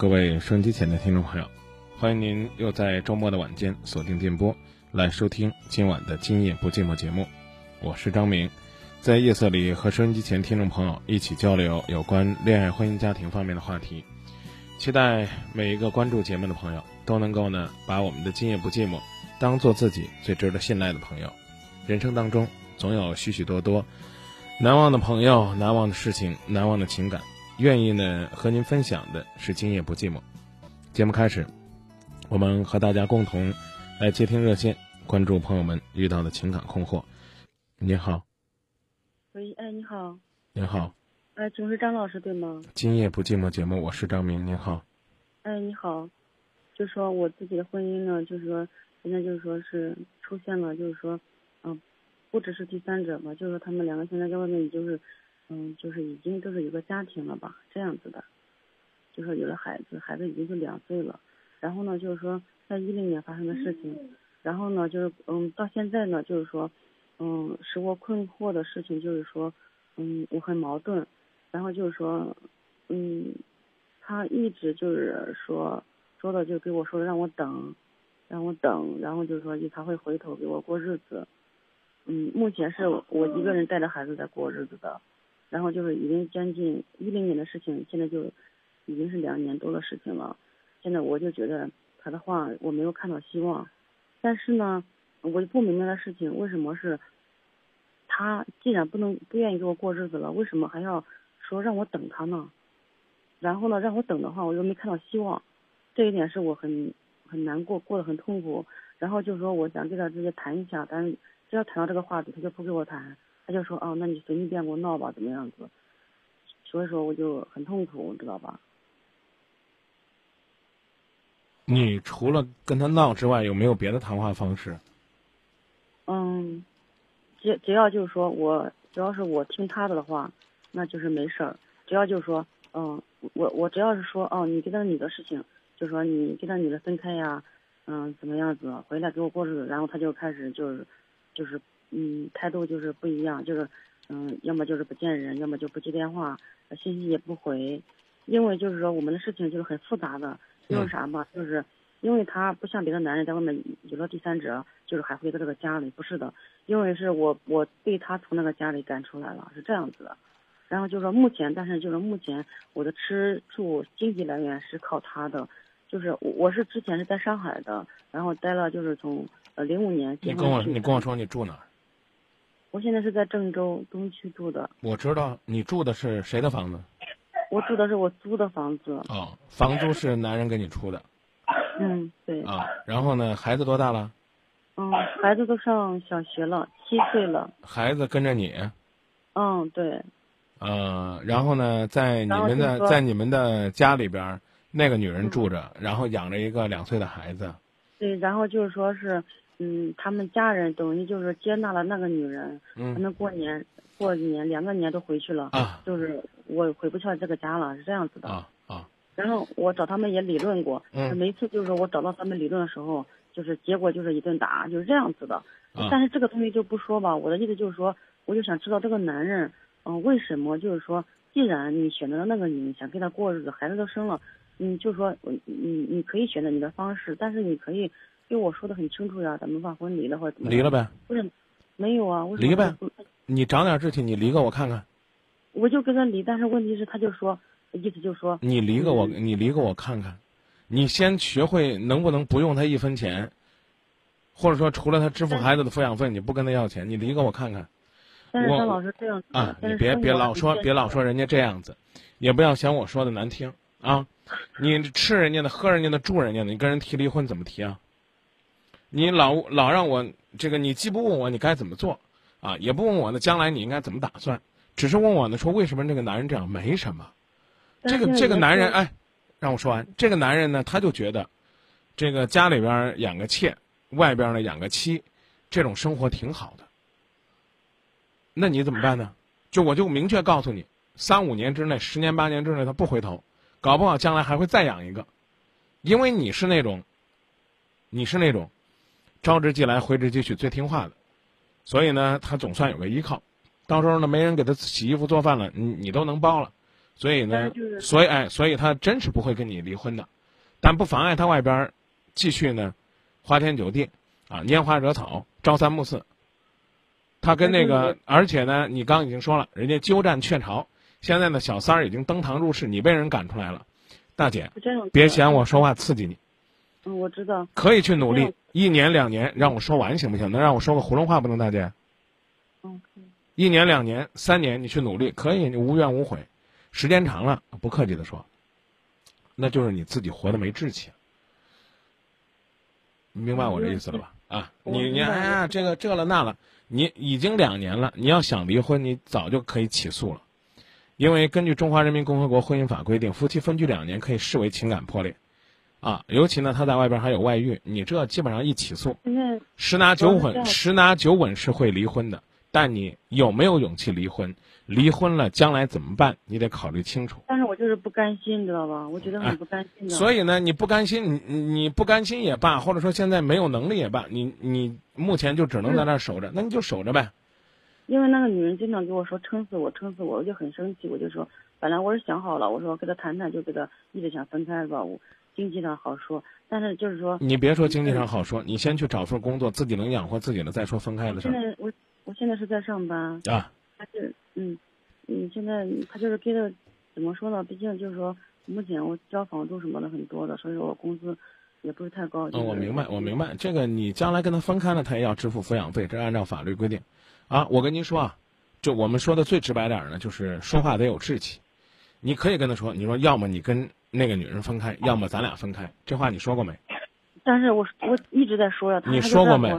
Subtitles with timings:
[0.00, 1.46] 各位收音机前的听众朋友，
[1.98, 4.56] 欢迎您又在周末的晚间锁定电波
[4.92, 7.26] 来收听今晚的《今夜不寂寞》节目。
[7.82, 8.48] 我是张明，
[9.02, 14.02] 在夜色里和收音机前听众朋友一起交流有关恋爱、婚姻、家庭方面的话题。
[14.78, 18.96] 期待每一个关注节目的朋友都能够呢，把我们的《今夜不寂寞》
[19.38, 21.30] 当做自己最值得信赖的朋友。
[21.86, 23.84] 人生当中总有许许多多
[24.62, 27.20] 难忘的朋友、难忘的事情、难忘的情感。
[27.60, 30.18] 愿意呢和您分享的是今夜不寂寞。
[30.94, 31.46] 节目开始，
[32.30, 33.52] 我们和大家共同
[34.00, 34.74] 来接听热线，
[35.06, 37.04] 关注朋友们遇到的情感困惑。
[37.78, 38.24] 你好，
[39.32, 40.18] 喂，哎，你好，
[40.54, 40.94] 您好，
[41.34, 42.62] 哎，请问是张老师对吗？
[42.72, 44.82] 今夜不寂寞节目，我是张明，您好。
[45.42, 46.08] 哎，你好，
[46.74, 48.66] 就说我自己的婚姻呢，就是说
[49.02, 51.20] 现在就是说是出现了，就是说，
[51.64, 51.78] 嗯、
[52.30, 54.98] 不只是第三者嘛，就是说他们两个现在在外面，就是。
[55.52, 58.22] 嗯，就是已经就是有个家庭了吧，这样子的，
[59.12, 61.18] 就是有了孩子，孩子已经是两岁了。
[61.58, 63.98] 然后呢，就是说在一零年发生的事情，
[64.42, 66.70] 然后呢，就是嗯，到现在呢，就是说，
[67.18, 69.52] 嗯，使我困惑的事情就是说，
[69.96, 71.06] 嗯，我很矛盾。
[71.50, 72.36] 然后就是说，
[72.88, 73.34] 嗯，
[74.00, 75.82] 他一直就是说
[76.20, 77.74] 说的就给我说让我等，
[78.28, 81.26] 让我等，然后就是说他会回头给我过日子。
[82.06, 85.00] 嗯，目前是我一个人带着孩子在过日子的。
[85.50, 88.24] 然后就是已经将近一零年的事情，现在就
[88.86, 90.36] 已经是两年多的事情了。
[90.80, 91.68] 现在我就觉得
[91.98, 93.68] 他的话我没有看到希望，
[94.22, 94.82] 但是呢，
[95.20, 96.98] 我就不明白的事情为什么是，
[98.08, 101.04] 他既然不能不愿意给我过日子了，为什么还要
[101.40, 102.50] 说让我等他呢？
[103.40, 105.42] 然后呢，让我等的话，我又没看到希望，
[105.94, 106.94] 这一点是我很
[107.26, 108.64] 很难过，过得很痛苦。
[108.98, 111.12] 然后就是说，我想跟他直接谈一下，但是
[111.48, 113.16] 只要谈到这个话题，他就不跟我谈。
[113.50, 115.68] 他就说哦，那你随你便给我闹吧，怎么样子？
[116.64, 118.60] 所以说我就很痛苦，知道吧？
[121.64, 124.78] 你除了跟他闹之外，有没有别的谈话方式？
[126.06, 126.64] 嗯，
[127.40, 130.30] 只只要就是说我，只要是我听他的的话，
[130.70, 131.56] 那就是没事儿。
[131.88, 133.02] 只要就是说，嗯，
[133.32, 135.42] 我我只要是说哦，你跟那个女的事情，
[135.76, 137.42] 就说你跟那女的分开呀，
[137.86, 140.86] 嗯，怎么样子，回来给我过日子，然后他就开始就是
[141.34, 141.60] 就是。
[141.90, 143.68] 嗯，态度就是不一样，就是，
[144.08, 146.36] 嗯，要么就是不见人，要么就不接电话，
[146.82, 147.82] 信息也不回，
[148.26, 150.38] 因为就是说我们的事情就是很复杂的，
[150.68, 151.64] 因为啥吧，就是
[152.00, 156.32] 因为他不像别的男人在外面有了第三者，就是还回到这个家里，不是的，
[156.66, 160.16] 因为是我我被他从那个家里赶出来了，是这样子的，
[160.68, 165.48] 然后就是说目前，但是就是目前我的吃住经济来源是靠他的，
[165.88, 171.60] 就是我我是之前是在上海的，然后待了就是从呃零五年，你跟我你跟我说你住哪儿？
[172.70, 174.70] 我现在是在郑州东区住的。
[174.82, 176.78] 我知道你住的是谁的房子？
[177.50, 178.92] 我住的是我租的房子。
[179.08, 181.02] 哦，房租是男人给你出的。
[181.80, 182.42] 嗯，对。
[182.42, 183.34] 啊，然后呢？
[183.34, 184.12] 孩子多大了？
[184.76, 187.50] 嗯，孩子都上小学了，七岁了。
[187.60, 188.54] 孩子跟着你？
[189.32, 190.00] 嗯，对。
[190.60, 197.52] 呃，然后呢，在你们的在你们的家里边，那个女人住着，然后养着一个两岁的孩子。
[198.00, 199.22] 对，然后就是说是。
[199.62, 203.62] 嗯，他们家人等于就是接纳了那个女人，嗯，他们过年
[203.98, 208.88] 过年两个年都回去了，啊，就是我回不去这个家了，是这样子的，啊啊。
[209.14, 213.04] 然后我找他们也理论过，嗯，每次就是我找到他们理论的时候，
[213.34, 215.34] 就是结果就是一顿打，就是这样子的。
[215.74, 217.94] 啊、但是这个东西就不说吧，我的意思就是说，
[218.24, 219.52] 我就想知道这个男人，
[219.82, 221.04] 嗯、为什么就是说，
[221.34, 224.18] 既然你选择了那个女人，想跟他过日子，孩子都生了，
[224.62, 227.90] 嗯，就说你你可以选择你的方式，但是你可以。
[228.28, 230.86] 因为我说的很清楚呀，咱们把婚离了或者怎么离了呗？
[231.08, 231.28] 不是，
[231.74, 232.72] 没有啊，离呗。
[233.26, 234.84] 你长点志气，你离个我看看。
[235.50, 237.36] 我就跟他离，但是问题是，他就说，
[237.72, 240.16] 意思就说你离个我，你离个我看看。
[240.68, 243.32] 你先学会能不能不用他一分钱，
[244.32, 247.62] 或者说除了他支付孩子的抚养费，你不跟他要钱，你离给我看看。
[247.62, 247.66] 我
[248.30, 251.76] 但是他老是这样啊，你别别老说别老说人家这样子，
[252.18, 254.06] 也不要嫌我说的难听啊。
[254.58, 257.78] 你吃人家的，喝人家的，住人家的，你跟人提离婚怎么提啊？
[258.88, 260.04] 你老老让我
[260.38, 261.98] 这个，你既不问我你该怎么做
[262.40, 264.40] 啊，也不问我呢将来你应该怎么打算，
[264.74, 266.48] 只是问我呢说为什么这个男人这样？
[266.48, 267.06] 没什么，
[267.84, 268.92] 这个这个男人哎，
[269.38, 271.28] 让我说完，这个男人呢他就觉得，
[271.96, 273.56] 这个家里边儿养个妾，
[273.90, 275.02] 外边儿呢养个妻，
[275.50, 276.64] 这种生活挺好的。
[278.34, 279.12] 那你怎么办呢？
[279.50, 280.64] 就我就明确告诉你，
[280.96, 283.22] 三五年之内、十年八年之内，他不回头，
[283.60, 285.06] 搞不好将来还会再养一个，
[285.82, 286.82] 因为你是那种，
[287.88, 288.50] 你是那种，
[289.22, 290.92] 招之即来挥之即去最听话的，
[291.64, 293.22] 所以呢，他总算有个依靠。
[293.66, 296.52] 到时候呢，没人给他洗衣服做饭了，你你都能包了，
[296.94, 300.08] 所以呢所以哎，所以他真是不会跟你离婚的，
[300.60, 301.74] 但不妨碍他外边儿
[302.14, 302.74] 继续呢，
[303.22, 303.90] 花天酒地
[304.28, 306.04] 啊，拈花惹草，朝三暮四。
[307.20, 310.66] 他跟那个，而且呢，你刚已经说了，人家鸠占鹊巢，
[311.00, 313.66] 现在呢，小三儿已经登堂入室，你被人赶出来了，
[314.16, 314.50] 大姐，
[314.92, 316.18] 别嫌我说话刺激你，
[316.84, 317.48] 嗯，我知道。
[317.54, 320.30] 可以去努力，一年两年让我说完行不行？
[320.30, 321.72] 能让我说个囫囵话不能，大姐？
[323.34, 326.26] 一年两年三年你去努力，可以，你无怨无悔，
[326.72, 328.26] 时间长了，不客气的说，
[329.34, 330.90] 那就是你自己活得没志气。
[333.12, 334.12] 你明白我这意思了吧？
[334.28, 336.36] 啊，你你哎呀，这个这了那了，
[336.68, 340.20] 你已经两年了，你要想离婚，你早就可以起诉了，
[341.00, 345.16] 因为根据《中华人民共和国婚姻法》规定，夫妻分居两年可以视为情感破裂，
[345.80, 348.98] 啊，尤其呢他在外边还有外遇，你这基本上一起诉，
[349.56, 354.36] 十拿九稳，十拿九稳是会离婚的，但你有没有勇气离婚？
[354.66, 356.18] 离婚了将来怎么办？
[356.26, 357.22] 你得考虑清楚。
[357.26, 358.86] 但是我就是不甘心，你知道吧？
[358.86, 359.94] 我觉得哎很不甘心的。
[359.94, 367.12] 所以呢，你不甘心，你你你不甘心也罢，或者说现在没有能力也罢，你你目前就只能在那儿守着，那你就守着呗。
[367.90, 370.86] 因为那个女人经常给我说撑死我，撑死我，我就很生气。
[370.86, 371.28] 我就说，
[371.58, 374.84] 本来我是想好了，我说跟他谈谈，就跟他一直想分开吧。
[374.84, 375.00] 我
[375.34, 381.72] 经济上好说，但是就是说，你别说经济上好说，你先去找份工作，自己能养活自己了再说分开的事儿现在我
[382.04, 383.50] 我现在是在上班，啊。
[383.76, 384.56] 他是嗯
[385.08, 386.52] 嗯，现在他就是给的
[386.94, 387.42] 怎么说呢？
[387.42, 388.16] 毕竟就是说，
[388.46, 391.18] 目前我交房租什么的很多的，所以说我工资
[391.62, 392.30] 也不是太高。
[392.30, 396.78] 嗯，我明白，我明白，这个你将来跟他分开了，他也要支付抚养费，这是按照法律规定。
[397.30, 398.16] 啊，我跟您说啊，
[398.60, 401.40] 就我们说的最直白点儿呢，就是说话得有志气。
[402.00, 406.52] 你可以跟他说，你说要么你跟那个女人分开，要么咱俩分开，这话你说过没？
[407.22, 409.52] 但是我我一直在说呀，他你说过没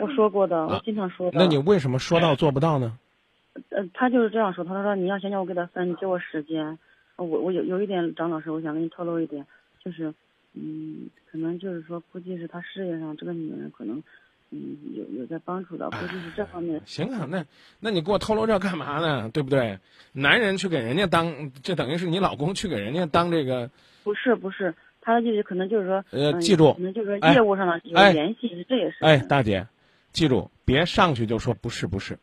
[0.00, 1.38] 我说，过的，啊我经常说的。
[1.38, 2.98] 那你为什么说到做不到呢？
[3.68, 6.78] 呃，他就是这样说，他说你要先叫我给他分，你给我时间。
[7.16, 9.46] 呃我我有有一点，张老师，我想跟你透露一点，
[9.82, 10.12] 就是，
[10.52, 14.02] 嗯，可能就是说，估计是他事业上这个女人可能，
[14.50, 16.80] 嗯，有有在帮助的，估计是这方面。
[16.86, 17.44] 行啊，那
[17.80, 19.28] 那你给我透露这干嘛呢？
[19.30, 19.78] 对不对？
[20.12, 23.70] 男人去给人家当，这等于是你老公去给人家当这个，
[24.04, 28.96] 不是不是，他的意思可能就是说，嗯呃记住可能就是哎说业务上的有哎联系，这也是。
[29.00, 29.66] 哎，大姐，
[30.12, 32.18] 记住，别上去就说不是不是，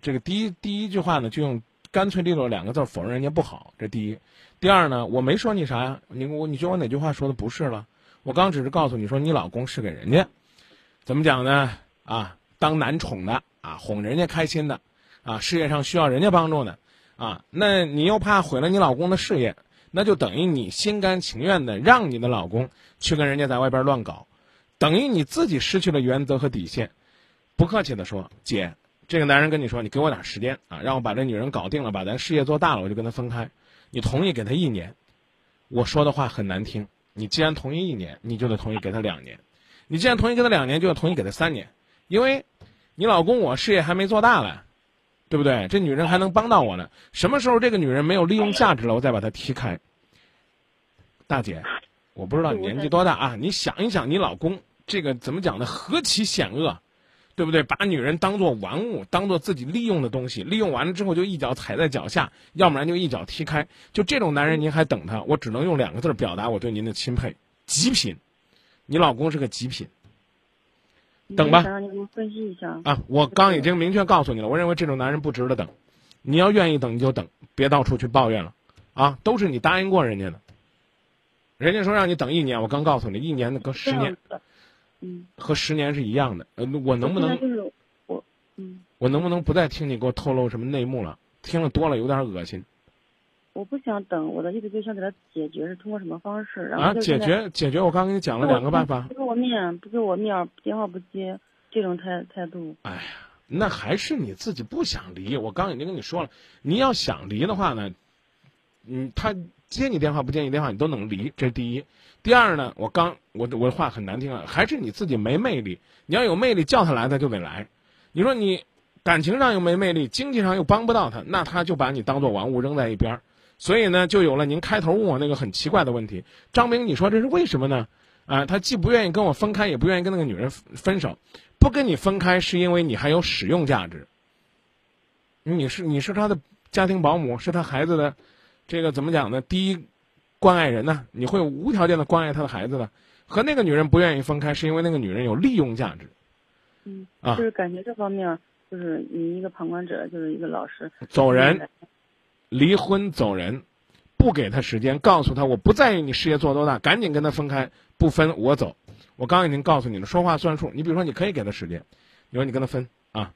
[0.00, 1.62] 这个第一第一句话呢，就用
[1.92, 4.18] 干脆利落两个字否认人家不好，这第一。
[4.58, 7.86] 第二呢，我没说你啥呀，你我你觉得我哪句话说的不是了？
[8.24, 10.26] 我刚只是告诉你说你老公是给人家，
[11.08, 11.72] 怎么讲呢？
[12.04, 14.82] 啊，当男宠的啊，哄人家开心的，
[15.22, 16.78] 啊，事业上需要人家帮助的，
[17.16, 19.56] 啊，那你又怕毁了你老公的事业，
[19.90, 22.68] 那就等于你心甘情愿的让你的老公
[23.00, 24.26] 去跟人家在外边乱搞，
[24.76, 26.90] 等于你自己失去了原则和底线。
[27.56, 28.74] 不客气的说，姐，
[29.06, 33.48] 这个男人跟你说，你给我点时间啊，让我把这女人搞定了，把咱事业做大了，我就跟他分开。
[33.88, 34.94] 你同意给他一年，
[35.68, 36.86] 我说的话很难听。
[37.14, 39.40] 你既然同意一年，你就得同意给他两年。
[39.88, 41.68] 你既然同意给他两年，就要同意给他三年，
[42.06, 42.44] 因为，
[42.94, 44.64] 你老公我事业还没做大了，
[45.28, 45.66] 对不对？
[45.68, 46.88] 这女人还能帮到我呢。
[47.12, 49.80] 什么时候这个女人没有利用价值了，我再把她踢开。
[51.26, 51.62] 大姐，
[52.14, 53.36] 我不知道你年纪多大啊？
[53.36, 55.66] 你想一想，你老公这个怎么讲呢？
[55.66, 56.78] 何其险恶！
[57.34, 57.62] 对不对？
[57.62, 63.68] 把女人当做玩物，当做自己利用的东西，利用完了之后就一脚踩在脚下，要不然就一脚踢开。
[63.92, 65.22] 就这种男人，您还等他？
[65.22, 68.16] 我只能用两个字表达我对您的钦佩：极品。
[68.90, 69.86] 你老公是个极品
[71.36, 72.80] 等吧你给我分析一下。
[72.84, 73.02] 啊！
[73.06, 75.68] 我刚已经明确告诉你了，我认为这种男人不值得等。
[76.22, 78.54] 你要愿意等你就等，别到处去抱怨了
[78.94, 79.18] 啊！
[79.22, 80.40] 都是你答应过人家的，
[81.58, 84.16] 人家说让你等一年，我刚告诉你，一年的跟十年
[85.00, 86.46] 嗯，和十年是一样的。
[86.54, 87.70] 呃，我能不能
[88.06, 88.24] 我，
[88.56, 91.18] 嗯，我能不能不再听你给我透露什么内幕了？
[91.42, 92.64] 听了多了有点恶心。
[93.58, 99.14] 我不想等，我的意思就是想给他解决是通过什么方式，然后啊，解决解决，我刚跟你讲了两个办法不。
[99.14, 101.40] 给我面，不给我面，电话不接，
[101.72, 102.76] 这种态态度。
[102.82, 103.02] 哎呀，
[103.48, 105.36] 那还是你自己不想离。
[105.36, 106.30] 我刚已经跟你说了，
[106.62, 107.90] 你要想离的话呢，
[108.86, 109.34] 嗯，他
[109.66, 111.84] 接你电话不接你电话，你都能离，这是第一。
[112.22, 115.80] 第二呢，我刚我我的话很难听了，还是你自己没魅力。
[116.06, 117.66] 你要有魅力，叫他来他就得来。
[118.12, 118.62] 你说你
[119.02, 123.22] 感情上又没魅力，经济上又帮不到他，那他就把你当做玩物扔在一边儿。
[123.58, 127.88] 所以呢，就有了您开头问我那个很奇怪的问题，张明，你说这是为什么呢？
[128.26, 131.18] 啊，他既不愿意跟我分开，也不愿意跟那个女人分分手，
[131.58, 134.06] 不跟你分开是因为你还有使用价值。
[135.42, 136.38] 你是你是他的
[136.70, 138.14] 家庭保姆，是他孩子的
[138.66, 139.40] 这个怎么讲呢？
[139.40, 139.86] 第一
[140.38, 142.90] 关爱人呢，你会无条件的关爱他的孩子的。
[143.30, 146.08] 和那个女人不愿意分开，是因为那个女人有利用价值。
[146.84, 148.38] 嗯，啊就是感觉这方面，
[148.70, 150.90] 就是你一个旁观者，就是一个老师。
[151.10, 151.68] 走人，
[152.48, 153.62] 离婚走人，
[154.16, 158.76] 不给他时间，告诉他我不在意你事业做多大，赶紧跟他分开，不分我走。
[159.16, 160.70] 我刚已经告诉你了，说话算数。
[160.74, 161.84] 你比如说，你可以给他时间，
[162.30, 163.32] 你说你跟他分啊，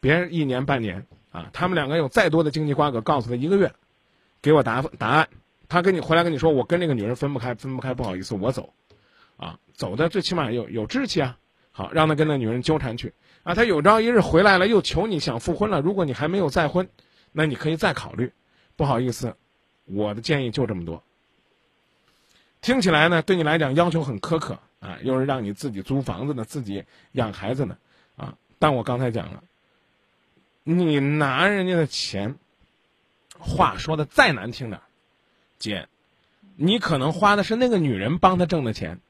[0.00, 3.72] 别人一年半年啊，他们两个有再多的经济瓜葛，告诉他一个月，
[4.40, 5.28] 给我答答案。
[5.68, 8.74] 他跟你回来跟你说，我跟那个女人分不开，分不开，不好意思，我走，
[9.36, 11.38] 啊，走的最起码有有志气啊。
[11.74, 15.80] 好，让他跟那女人纠缠去啊，他有朝一日回来了，又求你想复婚了。
[15.80, 16.86] 如果你还没有再婚，
[17.32, 18.32] 那你可以再考虑。
[18.76, 19.36] 不好意思，
[19.84, 21.02] 我的建议就这么多。
[22.60, 27.76] 听起来呢，对你来讲要求很苛刻啊，又是让你自己租房子呢，自己养孩子呢，
[28.16, 28.36] 啊。
[28.58, 29.42] 但我刚才讲了，
[30.62, 32.36] 你拿人家的钱，
[33.38, 34.80] 话说的再难听点，
[35.58, 35.88] 姐，
[36.54, 39.00] 你可能花的是那个女人帮他挣的钱，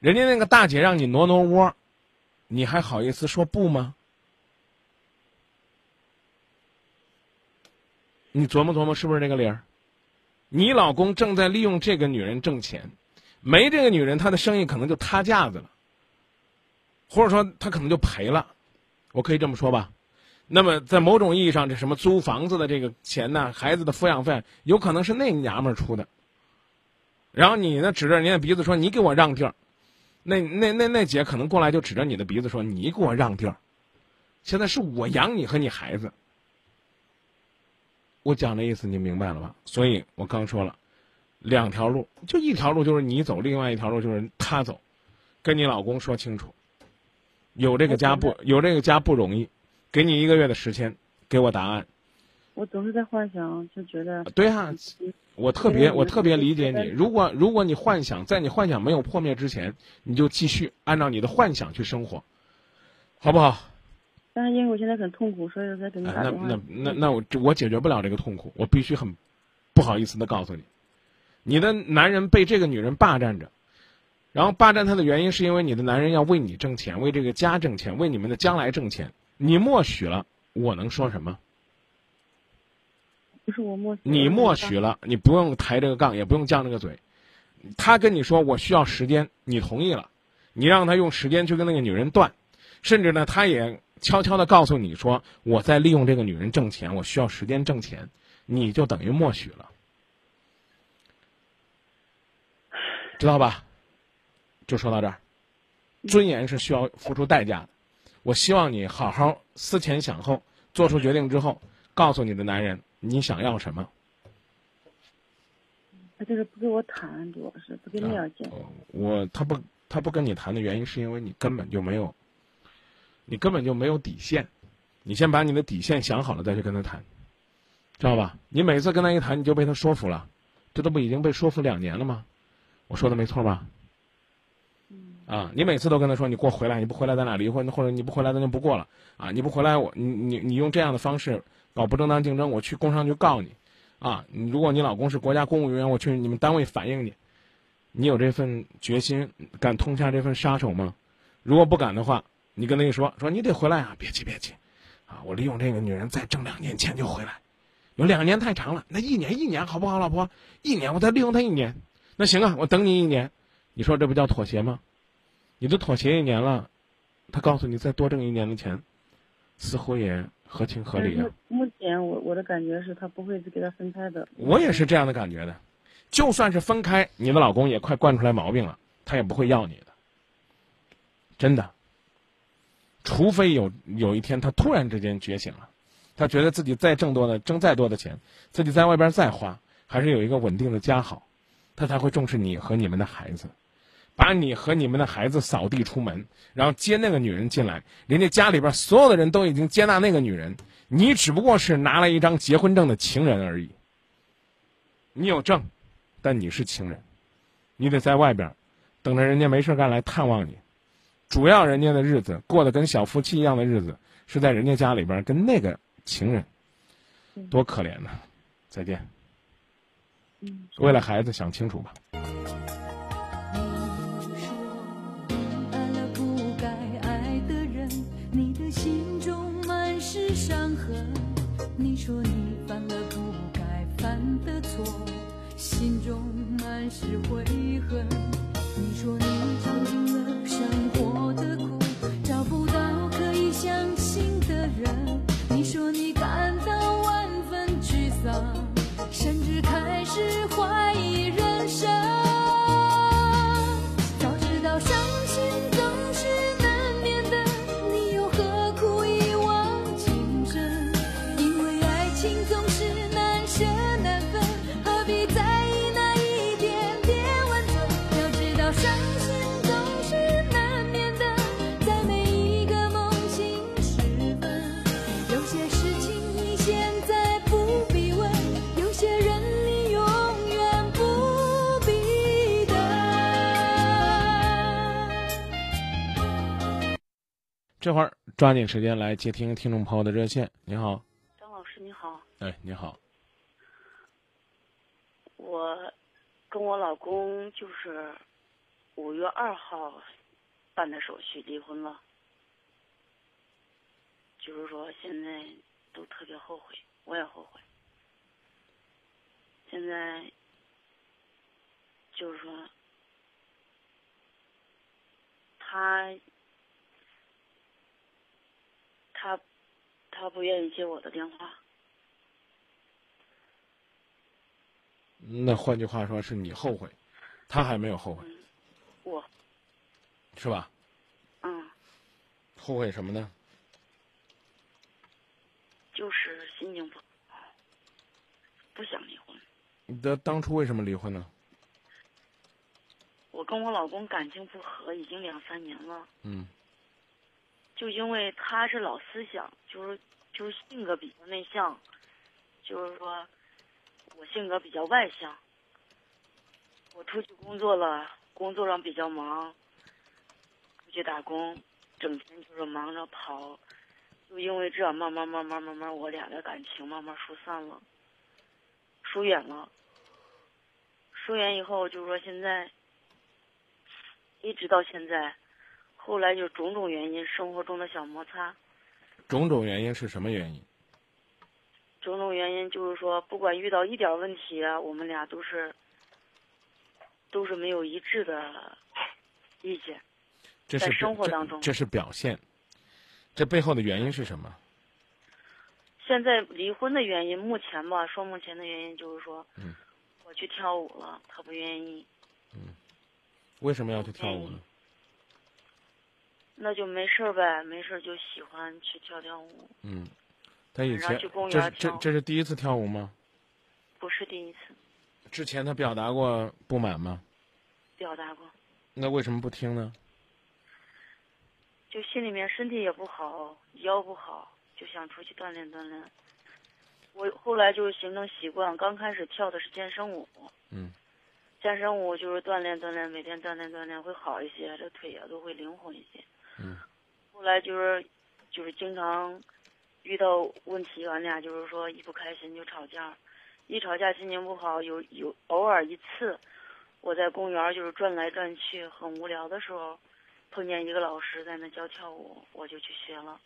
[0.00, 1.74] 人家那个大姐让你挪挪窝，
[2.48, 3.94] 你还好意思说不吗？
[8.36, 9.62] 你琢磨琢磨，是不是这个理儿？
[10.48, 12.90] 你老公正在利用这个女人挣钱，
[13.40, 15.70] 没这个女人，他的生意可能就塌架子了，
[17.08, 18.48] 或者说他可能就赔了，
[19.12, 19.92] 我可以这么说吧。
[20.48, 26.08] 那么在某种意义上，这什么租房子的这个钱呢，孩子的抚养费，有可能是那娘们儿出的。
[27.30, 29.54] 然后你呢，指着人家鼻子说：“你给我让地儿。”
[30.24, 33.56] 那那那那姐可能过来就指着你的鼻子说：“你给我让地儿。”
[34.42, 36.12] 现在是我养你和你孩子。
[38.24, 39.54] 我讲的意思你明白了吧？
[39.66, 40.74] 所以我刚说了，
[41.38, 44.80] 两条路，就一条路就是你走，另外一条路就是他走，
[45.42, 46.54] 跟你老公说清楚，
[47.52, 49.50] 有这个家不有这个家不容易，
[49.92, 50.96] 给你一个月的时间，
[51.28, 51.86] 给我答案。
[52.54, 54.72] 我总是在幻想，就觉得对啊，
[55.34, 56.88] 我特别我特别理解你。
[56.88, 62.24] 如果如果你幻想在你幻想没有破灭之前，你就继续按照你的幻想去生活，
[63.18, 63.58] 好不好？
[64.34, 66.46] 但是因为我现在很痛苦，所以我才给你打那电话。
[66.48, 69.16] 那那那我我解决不了这个痛苦，我必须很
[69.72, 70.62] 不好意思的告诉你，
[71.44, 73.50] 你的男人被这个女人霸占着，
[74.32, 81.38] 然后霸占他的原因是因为你的男人要为你挣钱，为这个家挣钱，为你们的将来挣钱，你默许了，我能说什么？
[83.44, 84.00] 不是我默许。
[84.04, 86.98] 你默许了，你不用抬这个杠，也不用犟这个嘴。
[87.76, 90.08] 他跟你说我需要时间，你同意了，
[90.54, 92.32] 你让他用时间去跟那个女人断，
[92.82, 98.10] 甚至呢，他也悄悄的告诉你说我在利用这个女人挣钱，我需要时间挣钱，
[98.44, 99.70] 你就等于默许了，
[103.18, 103.64] 知道吧？
[104.66, 105.18] 就说到这儿，
[106.06, 107.68] 尊严是需要付出代价的。
[108.22, 110.42] 我希望你好好思前想后，
[110.74, 111.60] 做出决定之后，
[111.94, 113.88] 告诉你的男人你想要什么。
[116.18, 118.50] 他就是不跟我谈，主要是不跟面见。
[118.88, 119.58] 我他不
[119.88, 122.14] 他不跟你谈的原因，是因为你根本就没有，
[123.24, 124.48] 你根本就没有底线。
[125.02, 127.04] 你先把你的底线想好了再去跟他谈，
[127.98, 128.36] 知道吧？
[128.48, 130.26] 你每次跟他一谈，你就被他说服了，
[130.72, 132.24] 这都不已经被说服两年了吗？
[132.88, 133.66] 我说的没错吧？
[135.26, 139.30] 啊，你每次都跟他说你给我回来，你不回来咱俩离婚，或者你不回来咱就不过了啊！
[139.30, 143.52] 你不回来我你你你用这样的方式搞不正当竞争，我去工商局告你
[143.98, 144.24] 啊！
[144.30, 147.14] 你如果你老公是国家公务员，我去你们单位反映你。
[147.92, 150.94] 你有这份决心，敢痛下这份杀手吗？
[151.42, 153.96] 如果不敢的话，你跟他一说，说你得回来啊！
[153.98, 154.52] 别急别急，
[155.06, 157.40] 啊，我利用这个女人再挣两年钱就回来，
[157.96, 160.30] 有两年太长了，那一年一年好不好，老婆？
[160.62, 161.74] 一年我再利用她一年，
[162.16, 163.30] 那行啊，我等你一年，
[163.72, 164.78] 你说这不叫妥协吗？
[165.58, 166.70] 你都妥协一年了，
[167.32, 168.82] 他告诉你再多挣一年的钱，
[169.58, 171.26] 似乎也合情合理啊。
[171.48, 174.28] 目前我我的感觉是他不会给他分开的。
[174.36, 175.56] 我也是这样的感觉的，
[176.10, 179.86] 就算是分开，你的老公也快惯出来毛病了，他也不会要你的，
[181.36, 181.73] 真的。
[183.04, 185.68] 除非有有一天他突然之间觉醒了，
[186.16, 188.18] 他觉得自己再挣多的挣再多的钱，
[188.50, 191.26] 自己在外边再花，还是有一个稳定的家好，
[191.76, 193.48] 他才会重视你和你们的孩子，
[194.16, 197.84] 把你和你们的孩子扫地出门，然后接那个女人进来。
[198.06, 200.56] 人家家里边所有的人都已经接纳那个女人，
[200.88, 203.70] 你只不过是拿了一张结婚证的情人而已。
[205.12, 205.68] 你有证，
[206.22, 207.02] 但你是情人，
[207.76, 208.56] 你得在外边
[209.02, 210.56] 等着人家没事干来探望你。
[211.28, 216.44] 主要人家的日子过得跟小夫妻一样的日子，是在人家家里边跟那个情人，
[217.50, 218.10] 多可怜呐！
[218.68, 219.06] 再见。
[220.40, 221.92] 嗯，为了孩子想清楚吧。
[222.12, 222.20] 你
[224.38, 224.54] 说
[225.72, 226.68] 爱了不该
[227.08, 227.88] 爱的人，
[228.30, 231.12] 你的心中满是伤痕。
[231.76, 234.84] 你说你犯了不该犯的错，
[235.56, 236.22] 心中
[236.60, 237.44] 满是悔
[237.88, 238.33] 恨。
[287.84, 290.50] 这会儿抓紧时间来接听听众朋友的热线。
[290.64, 291.04] 你好，
[291.38, 292.98] 张老师你好，哎，你好，
[295.36, 295.92] 我
[296.48, 298.10] 跟我老公就是
[298.94, 300.02] 五月二号
[300.72, 302.00] 办的手续离婚了，
[304.38, 305.44] 就是说现在
[305.92, 306.74] 都特别后悔，
[307.04, 307.60] 我也后悔。
[309.70, 310.24] 现在
[312.14, 312.66] 就是说
[315.58, 316.10] 他
[319.24, 319.40] 他
[320.10, 321.50] 他不愿意接我的电话。
[325.16, 326.86] 那换句话说，是你后悔，
[327.48, 328.26] 他还没有后悔，
[329.02, 329.24] 我
[330.36, 330.70] 是吧？
[331.40, 331.70] 嗯，
[332.58, 333.30] 后悔什么呢？
[335.94, 337.38] 就是心情不好，
[338.74, 339.34] 不想离婚。
[339.86, 341.26] 你的当初为什么离婚呢？
[343.30, 346.06] 我跟我老公感情不和，已经两三年了。
[346.24, 346.46] 嗯
[347.76, 349.98] 就因为他是老思想，就是
[350.32, 351.78] 就是性格比较内向，
[352.62, 353.26] 就是说
[354.16, 355.36] 我性格比较外向。
[356.94, 359.52] 我出去工作了，工作上比较忙，
[360.84, 361.60] 出去打工，
[361.98, 363.58] 整天就是忙着跑，
[364.30, 367.82] 就因为这，慢慢慢慢慢慢，我俩的感情慢慢疏散了，
[369.02, 369.68] 疏远了。
[371.12, 372.70] 疏远以后，就是说现在，
[374.42, 375.34] 一直到现在。
[376.06, 378.54] 后来就种种原因，生活中的小摩擦，
[379.26, 380.62] 种种原因是什么原因？
[382.02, 385.74] 种种原因就是说，不管遇到一点问题啊，我们俩都是
[387.30, 388.76] 都是没有一致的
[389.62, 389.98] 意见。
[390.66, 392.38] 在生活当中这是表现，
[393.34, 394.54] 这背后的原因是什么？
[396.06, 399.74] 现在离婚的原因，目前吧，说目前的原因就是说，嗯
[400.26, 402.04] 我去跳舞了，他不愿意，
[402.52, 402.74] 嗯
[403.60, 404.60] 为什么要去跳舞呢？
[406.56, 410.06] 那就没事儿呗，没事儿就喜欢去跳跳舞，嗯，
[410.72, 413.10] 他以前去公这是这园跳这是第一次跳舞吗？
[413.98, 414.58] 不是第一次
[415.30, 417.20] 之前他表达过不满吗？
[417.96, 418.48] 表达过，
[418.94, 419.92] 那为什么不听呢？
[421.90, 426.02] 就心里面身体也不好，腰不好，就想出去锻炼锻炼。
[427.12, 430.28] 我后来就是形成习惯，刚开始跳的是健身舞，
[430.70, 430.92] 嗯
[431.62, 436.22] 健身舞就是锻炼锻炼，每天锻炼锻炼会好一些，这腿啊都会灵活一些。
[436.58, 436.78] 嗯
[437.32, 438.04] 后来就是，
[438.50, 439.40] 就是经常
[440.02, 443.16] 遇到问题，俺俩就是说一不开心就吵架，
[443.66, 446.38] 一吵架心情不好，有有偶尔一次，
[447.00, 449.98] 我在公园就是转来转去，很无聊的时候，
[450.50, 453.38] 碰见一个老师在那教跳舞，我就去学了，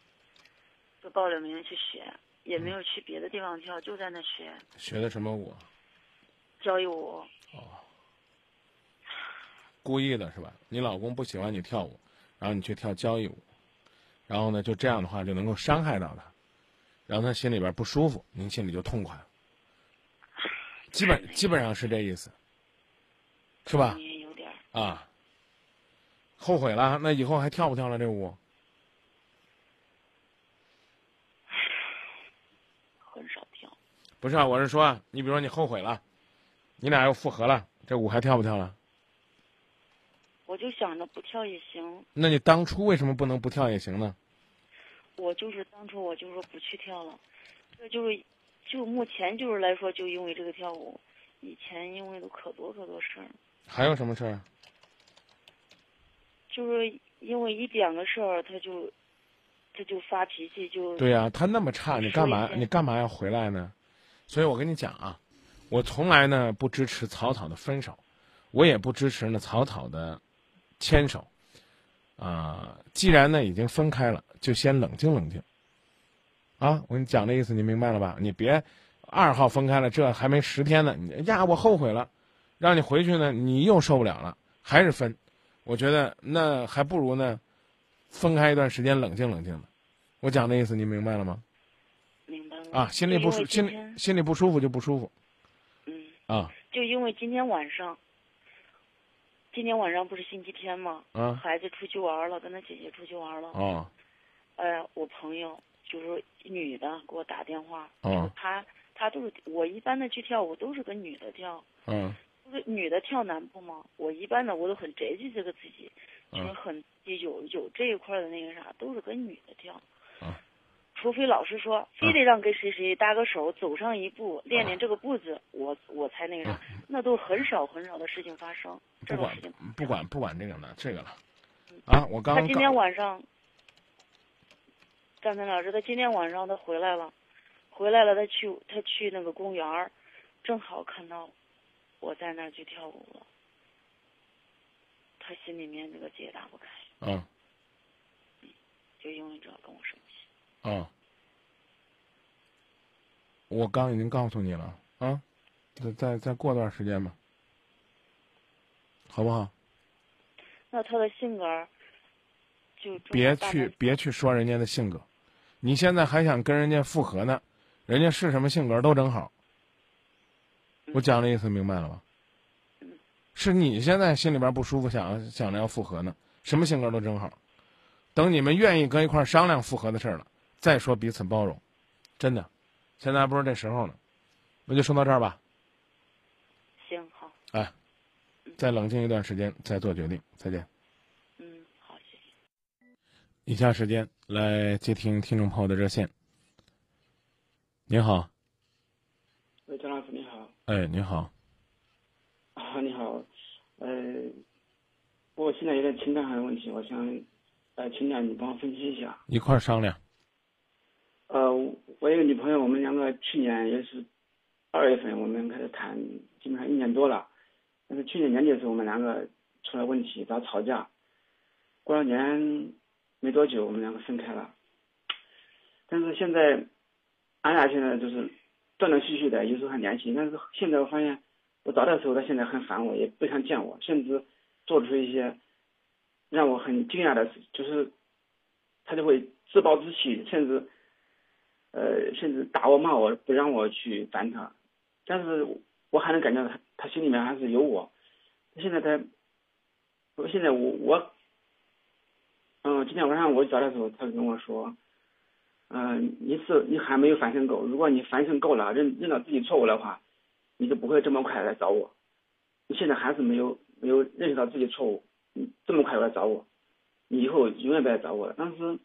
[1.02, 2.04] 就报了名去学，
[2.44, 5.54] 也没有去别的地方跳，就在那学学的什么舞？
[6.60, 7.24] 交谊舞。
[7.52, 7.78] 哦
[9.82, 10.52] 故意的是吧？
[10.68, 11.98] 你老公不喜欢你跳舞，
[12.38, 13.36] 然后你去跳交谊舞，
[14.26, 16.22] 然后呢，就这样的话就能够伤害到他，
[17.06, 19.26] 让他心里边不舒服，您心里就痛快了。
[20.90, 22.30] 基本基本上是这意思，
[23.66, 23.96] 是吧？
[23.98, 25.06] 有点啊，
[26.36, 28.34] 后悔了，那以后还跳不跳了这舞？
[33.12, 33.70] 很少跳，
[34.20, 36.00] 不是啊，我是说啊，你比如说你后悔了，
[36.76, 38.74] 你俩又复合了，这舞还跳不跳了？
[40.48, 44.16] 我就想着不跳也行，那你当初为什么不能不跳也行呢？
[45.16, 47.12] 我就是当初我就说不去跳了，
[47.76, 48.18] 这就是
[48.66, 50.98] 就目前就是来说，就因为这个跳舞，
[51.40, 53.26] 以前因为都可多可多事儿，
[53.66, 54.40] 还有什么事儿？
[56.48, 58.90] 就是因为一点个事儿他就
[59.74, 63.70] 他就发脾气，就对呀、他那么差，你干嘛你干嘛要回来呢？
[64.26, 65.20] 所以我跟你讲啊，
[65.68, 67.98] 我从来呢不支持草草的分手，
[68.50, 70.20] 我也不支持呢草草的
[70.78, 71.26] 牵手。
[72.16, 75.40] 啊、既然呢已经分开了，就先冷静冷静。
[76.58, 78.16] 啊，我跟你讲这意思，你明白了吧？
[78.20, 78.62] 你别
[79.02, 82.10] 二号分开了，这还没十天呢，你呀我后悔了，
[82.58, 85.16] 让你回去呢，你又受不了了，还是分。
[85.62, 87.38] 我觉得那还不如呢，
[88.10, 89.68] 分开一段时间冷静冷静的。
[90.18, 91.40] 我讲的意思你明白了吗？
[92.26, 95.12] 明白了啊，心里不舒，心里心里不舒服就不舒服
[95.86, 95.94] 嗯，
[96.26, 97.96] 啊就因为今天晚上，
[99.52, 101.04] 今天晚上不是星期天吗？
[101.12, 103.48] 啊孩子出去玩了，跟他姐姐出去玩了。
[103.48, 103.86] 哦
[104.56, 112.12] 哎，我朋友就是女的给我打电话，哦她她都是我一般的去跳舞都是跟女的跳，嗯
[112.44, 113.84] 就是女的跳男步嘛？
[113.96, 115.90] 我一般的我都很珍惜这个自己，
[116.32, 119.80] 就是嗯很有有这一块的那个啥，都是跟女的跳。
[120.98, 126.58] 嗯除非老师说非得让跟谁谁搭个手走上一步，练练这个步子，我我才那个啥，
[126.88, 128.80] 那都很少很少的事情发生。
[129.06, 129.36] 不管
[129.76, 131.16] 不管不管这个了这个了。
[131.86, 132.04] 啊！
[132.10, 133.22] 我刚刚他今天晚上，
[135.20, 137.12] 张晨老师，他今天晚上他回来了，
[137.70, 139.92] 回来了，他去他去那个公园儿，
[140.42, 141.30] 正好看到
[142.00, 143.24] 我在那儿去跳舞了，
[145.20, 146.66] 他心里面那个结打不开，
[147.02, 147.22] 嗯。
[149.00, 149.96] 就因为这跟我生
[150.62, 150.68] 气。
[150.70, 150.86] 嗯，
[153.48, 155.20] 我刚已经告诉你了啊，
[155.74, 157.12] 再再再过段时间吧，
[159.08, 159.50] 好不好？
[160.70, 161.66] 那他的性格
[162.76, 165.00] 就别去别去说人家的性格，
[165.60, 167.40] 你现在还想跟人家复合呢，
[167.86, 169.32] 人家是什么性格都正好。
[170.92, 172.02] 我讲的意思明白了吧？
[173.34, 177.38] 是你现在心里边不舒服，想想着要复合呢，什么性格都正好。
[178.12, 180.26] 等你们愿意搁一块儿商量复合的事儿了，
[180.60, 181.60] 再说彼此包容，
[182.18, 182.50] 真的，
[182.98, 183.94] 现在还不是这时候呢。
[184.64, 185.40] 那就说到这儿吧，
[186.88, 187.72] 行好，哎，
[188.56, 190.20] 再冷静一段时间再做决定。
[190.36, 190.66] 再见。
[191.38, 192.86] 嗯好，谢谢。
[193.44, 196.10] 以下时间来接听听众朋友的热线。
[197.86, 198.28] 您好，
[199.66, 200.50] 喂，张老师你好。
[200.66, 201.32] 哎，你好，
[202.54, 203.24] 啊，你好。
[203.78, 203.88] 呃，
[205.34, 206.98] 我现在有点情感上的问题，我想，
[207.76, 209.18] 呃，请教你帮我分析一下。
[209.28, 209.96] 一块儿商量。
[211.28, 211.52] 呃，
[212.00, 214.04] 我一个女朋友，我们两个去年也是
[214.70, 215.96] 二月份我们开始谈，
[216.42, 217.28] 基本上一年多了。
[217.86, 219.28] 但是去年年底的时候，我们两个
[219.62, 220.88] 出了问题，然后吵架。
[221.84, 222.72] 过了年
[223.20, 224.54] 没多久，我们两个分开了。
[225.86, 226.66] 但是现在，
[227.42, 228.30] 俺俩现在就是
[228.78, 230.12] 断断续续的，有时候还联系。
[230.14, 231.22] 但是现在我发现，
[231.62, 234.24] 我找他的时候，他现在很烦我，也不想见我，甚至
[234.64, 235.38] 做出一些
[236.30, 237.90] 让我很惊讶的事，就是
[238.84, 240.66] 他就会自暴自弃，甚至
[241.78, 244.50] 呃，甚至打我骂我，不让我去烦他。
[245.06, 245.46] 但是
[245.90, 247.92] 我还能感觉到他，他心里面还是有我。
[248.56, 249.00] 现在他，
[250.16, 251.12] 我现在我我，
[252.62, 254.74] 嗯、今天晚上我找他的时候，他跟我说，
[255.68, 260.00] 嗯、你是你还没有反省够，如果你反省够了，认认到自己错误的话，
[260.56, 261.94] 你就不会这么快来找我。
[262.66, 266.44] 你现在还是没有没有认识到自己错误，你这么快来找我，
[267.06, 268.32] 你以后永远别来找我了。
[268.32, 268.78] 当时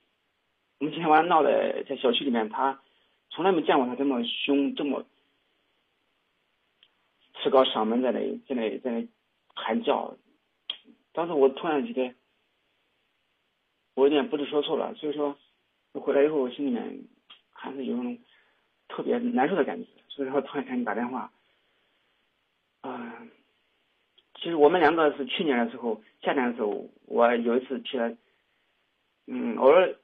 [0.83, 2.77] 我们今天晚上闹的在小区里面，他
[3.29, 5.05] 从来没见过他这么凶，这么
[7.35, 9.07] 持高嗓门在那在那在那
[9.55, 10.17] 喊叫。
[11.13, 12.13] 当时我突然觉得
[13.93, 15.37] 我有点不知所措了，所以说
[15.93, 17.05] 我回来以后我心里面
[17.49, 18.19] 还是有种
[18.89, 21.31] 特别难受的感觉，所以说突然给你打电话。
[22.81, 23.25] 啊、
[24.35, 28.17] 其实我们两个是去年的时候，夏天的时候，我有一次去了，
[29.27, 29.95] 嗯，偶尔，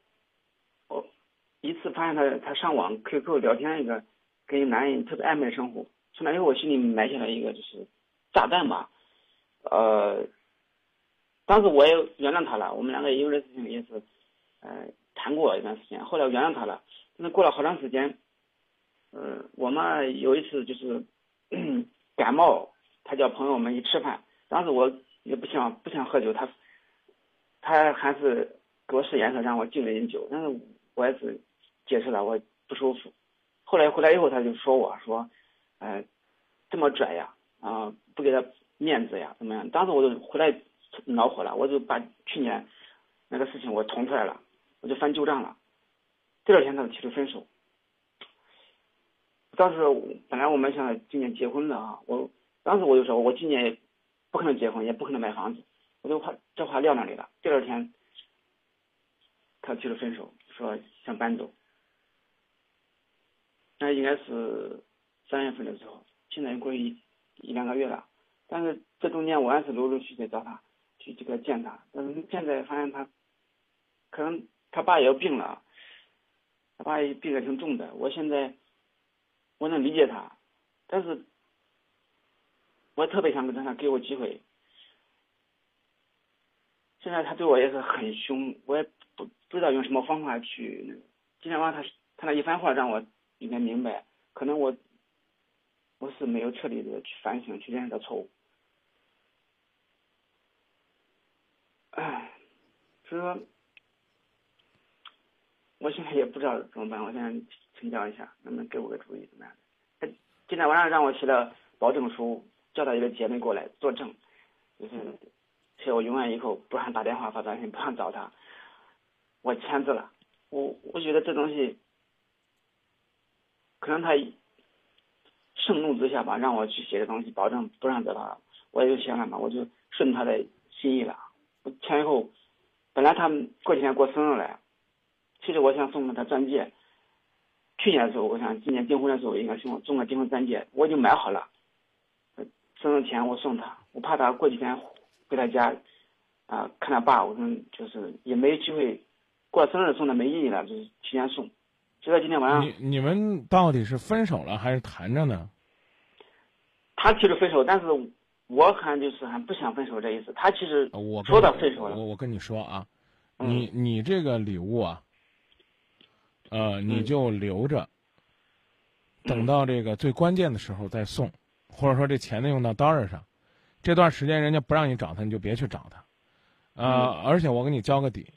[1.62, 4.04] 一次发现他他上网 QQ 聊天一个
[4.48, 7.88] 跟一男人特别暧昧的生活，从那以后我心里埋下了一个就是
[8.32, 8.90] 炸弹吧，
[9.64, 10.26] 呃，
[11.46, 14.02] 当时我也原谅他了，我们两个因为这事情也是，
[14.62, 16.82] 呃，谈过一段时间，后来我原谅他了，
[17.18, 18.18] 但是过了好长时间，
[19.12, 21.04] 呃，我们有一次就是
[22.16, 22.72] 感冒，
[23.04, 24.92] 他叫朋友们一吃饭，当时我
[25.24, 26.48] 也不想不想喝酒，他
[27.62, 30.60] 他还是给我使眼色让我敬了点酒，但是
[30.96, 31.40] 我也是
[31.90, 33.12] 解释了我不舒服。
[33.64, 35.28] 后来回来以后，他就说我说，
[35.80, 36.06] 呃，
[36.70, 38.46] 这么拽呀，啊、不给他
[38.78, 39.68] 面子呀，怎么样？
[39.72, 40.62] 当时我就回来
[41.06, 42.68] 恼火了，我就把去年
[43.28, 44.40] 那个事情我捅出来了，
[44.82, 45.58] 我就翻旧账了。
[46.46, 47.48] 第二天他就提出分手。
[49.58, 49.80] 当时
[50.30, 52.30] 本来我们想今年结婚的啊，我
[52.64, 53.78] 当时我就说，我今年
[54.30, 55.64] 不可能结婚，也不可能买房子，
[56.02, 57.30] 我就把这话撂那里了。
[57.42, 57.94] 第二天，
[59.62, 61.52] 他提出分手，说想搬走。
[63.80, 64.84] 那应该是
[65.30, 67.02] 三月份的时候，现在过一
[67.38, 68.06] 一两个月了。
[68.48, 70.62] 但是这中间我还是陆陆续续找他
[70.98, 73.08] 去这个见他，但是现在发现他
[74.10, 75.62] 可能他爸也有病了，
[76.78, 77.94] 他爸也病得挺重的。
[77.94, 78.56] 我现在
[79.60, 80.38] 我能理解他，
[80.88, 81.24] 但是
[82.96, 84.42] 我特别想跟他给我机会。
[87.02, 88.84] 现在他对我也是很凶，我也
[89.16, 91.00] 不不知道用什么方法去那个。
[91.42, 93.06] 今天晚上他他那一番话让我
[93.40, 94.76] 应该明白，可能我
[95.98, 98.30] 我是没有彻底的去反省，去认识到错误。
[101.92, 102.32] 唉，
[103.06, 103.40] 所以说，
[105.80, 107.04] 我现在也不知道怎么办。
[107.04, 107.34] 我现在
[107.80, 109.54] 请教一下，能不能给我个主意，怎么样？
[110.48, 114.16] 今天晚上让我写了保证书，叫他一个姐妹过来作证，
[114.80, 115.18] 就是
[115.78, 118.32] 写我永远以后不让打电话发短信，不让找他，
[119.42, 120.12] 我签字了。
[120.50, 121.78] 我我觉得这东西，
[123.80, 124.10] 可能他
[125.56, 128.38] 盛怒之下吧，让我去写的东西，保证不让找他，
[128.72, 131.18] 我也就写了嘛，我就顺他的心意了。
[131.64, 132.30] 我签以后，
[132.94, 134.60] 本来他们过几天过生日了，
[135.42, 136.72] 其实我想送给他钻戒。
[137.78, 141.48] 去年的时候，我想今年订婚的时候应该送送个订婚钻戒，我已经买好了。
[142.76, 144.78] 生日前我送他，我怕他过几天
[145.28, 145.76] 回他家
[146.48, 149.04] 啊、看他爸，我说就是也没机会
[149.52, 151.50] 过生日送他没意义了，就是提前送。
[152.02, 155.50] 就在今天晚上，你你们到底是分手了还是谈着呢？
[156.96, 157.86] 他提出分手，但是
[158.48, 160.34] 我好像就是还不想分手这意思。
[160.34, 161.96] 他其实呃我说到分手了。
[161.96, 162.86] 我，我跟你说啊，
[163.38, 163.50] 嗯。
[163.50, 165.02] 你你这个礼物啊，
[166.50, 167.88] 呃，你嗯就留着，
[169.24, 171.32] 等到这个最关键的时候再送，
[171.68, 173.24] 或者说这钱呢用到刀刃上，
[173.82, 176.04] 这段时间人家不让你找他，你就别去找他，
[176.76, 178.28] 呃，而且我给你交个底，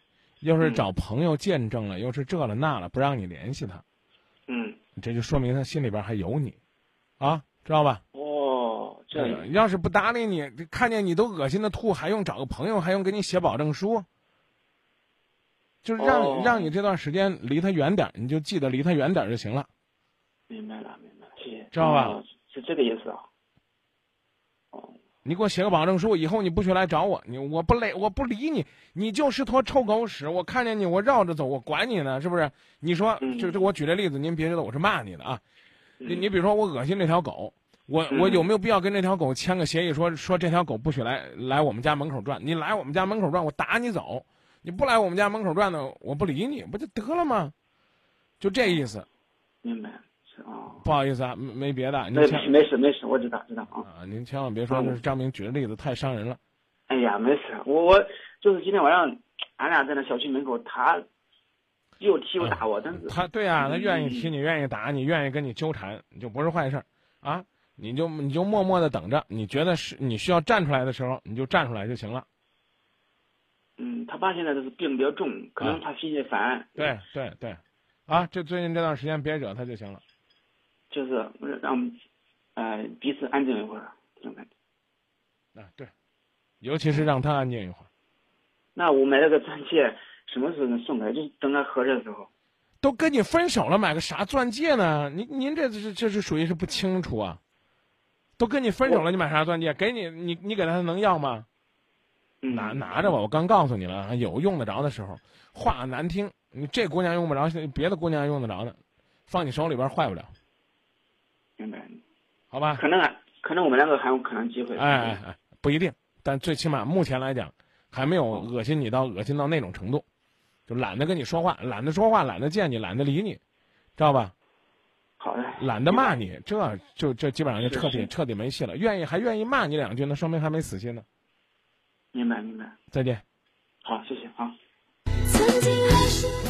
[0.42, 3.82] 要是嗯找朋友见证了，又是这了那了，不让你联系他，
[4.46, 6.54] 嗯，这就说明他心里边还有你，
[7.18, 8.02] 啊，知道吧？
[8.12, 14.04] 哦，这要是不搭理你，看见你都恶心的吐，还用找个朋友，还用给你写保证书，
[15.82, 19.66] 就是让、哦让你这段时间离他远点儿，你就记得离他远点儿就行了。
[20.48, 21.68] 明白了，明白了，谢谢。
[21.70, 23.18] 知道吧哦是这个意思啊。
[25.22, 30.28] 哦，你给我写个保证书，以后你不许来找我，你我不累，我不理你，你就是坨臭狗屎。
[30.28, 32.50] 我看见你，我绕着走，我管你呢，是不是？
[32.80, 35.40] 你说，就这这我举这例子，您别觉得我是骂你的啊。
[35.98, 37.54] 你嗯你比如说，我恶心这条狗，
[37.86, 42.40] 我嗯我有没有必要跟这条狗签个协议说，说这条狗不许来来我们家门口转？
[42.44, 44.24] 你来我们家门口转，我打你走；
[44.62, 47.52] 你不来我们家门口转呢，我不理你，不就得了吗？
[48.40, 49.06] 就这意思。
[49.60, 49.88] 明白，
[50.84, 53.82] 不好意思啊，没没别的，您没事没事没事，我知道知道啊。
[54.00, 56.38] 啊，您千万别说嗯这是张明举的例子太伤人了。
[56.86, 58.04] 哎呀，没事，我我
[58.40, 59.16] 就是今天晚上，
[59.56, 61.02] 俺俩在那小区门口，他
[61.98, 66.84] 又踢又打我，但是他对啊，他愿意嗯踢你，愿意打你，愿意跟你纠缠，你就不是坏事儿
[67.20, 67.44] 啊。
[67.74, 72.24] 你就你就默默的等着，你觉得是你需要站出来的时候，你就站出来就行了。
[73.78, 77.56] 嗯，他爸现在就是病比较重，可能他心里烦，对对对，
[78.06, 80.00] 啊，这最近这段时间别惹他就行了。
[80.92, 81.12] 就是
[81.60, 81.98] 让我们
[82.54, 85.60] 呃彼此安静一会儿这种感觉。
[85.60, 85.88] 啊，对，
[86.60, 87.86] 尤其是让他安静一会儿。
[88.74, 91.12] 那我买了个钻戒，什么时候能送给他？
[91.12, 92.28] 就是等他合适的时候。
[92.80, 95.08] 都跟你分手了，买个啥钻戒呢？
[95.10, 97.38] 您您这这这是属于是不清楚啊。
[98.36, 99.72] 都跟你分手了，你买啥钻戒？
[99.74, 101.46] 给你你你给他能要吗？
[102.40, 105.16] 嗯，拿拿着吧，我刚告诉你了，有用得着的时候，
[105.52, 108.74] 话难听，你这姑娘用不着，别的姑娘用得着的，
[109.26, 110.24] 放你手里边坏不了，
[111.62, 111.82] 明白。
[112.48, 112.76] 好吧？
[112.80, 114.76] 可能啊，可能我们两个还有可能机会。
[114.76, 117.52] 哎哎哎，不一定，但最起码目前来讲，
[117.90, 120.04] 还没有恶心你到恶心到那种程度，
[120.66, 123.40] 就懒得跟你说话，懒得说话，懒得见你，懒得理你，知
[124.04, 124.32] 道吧？
[125.16, 125.44] 好的。
[125.60, 128.76] 懒得骂你，这就这基本上就彻底彻底没戏了。
[128.76, 131.02] 愿意还愿意骂你两句，那说明还没死心呢。
[132.10, 132.70] 明白明白。
[132.90, 133.22] 再见。
[133.82, 134.52] 好，谢谢啊。
[135.26, 136.41] 曾经还是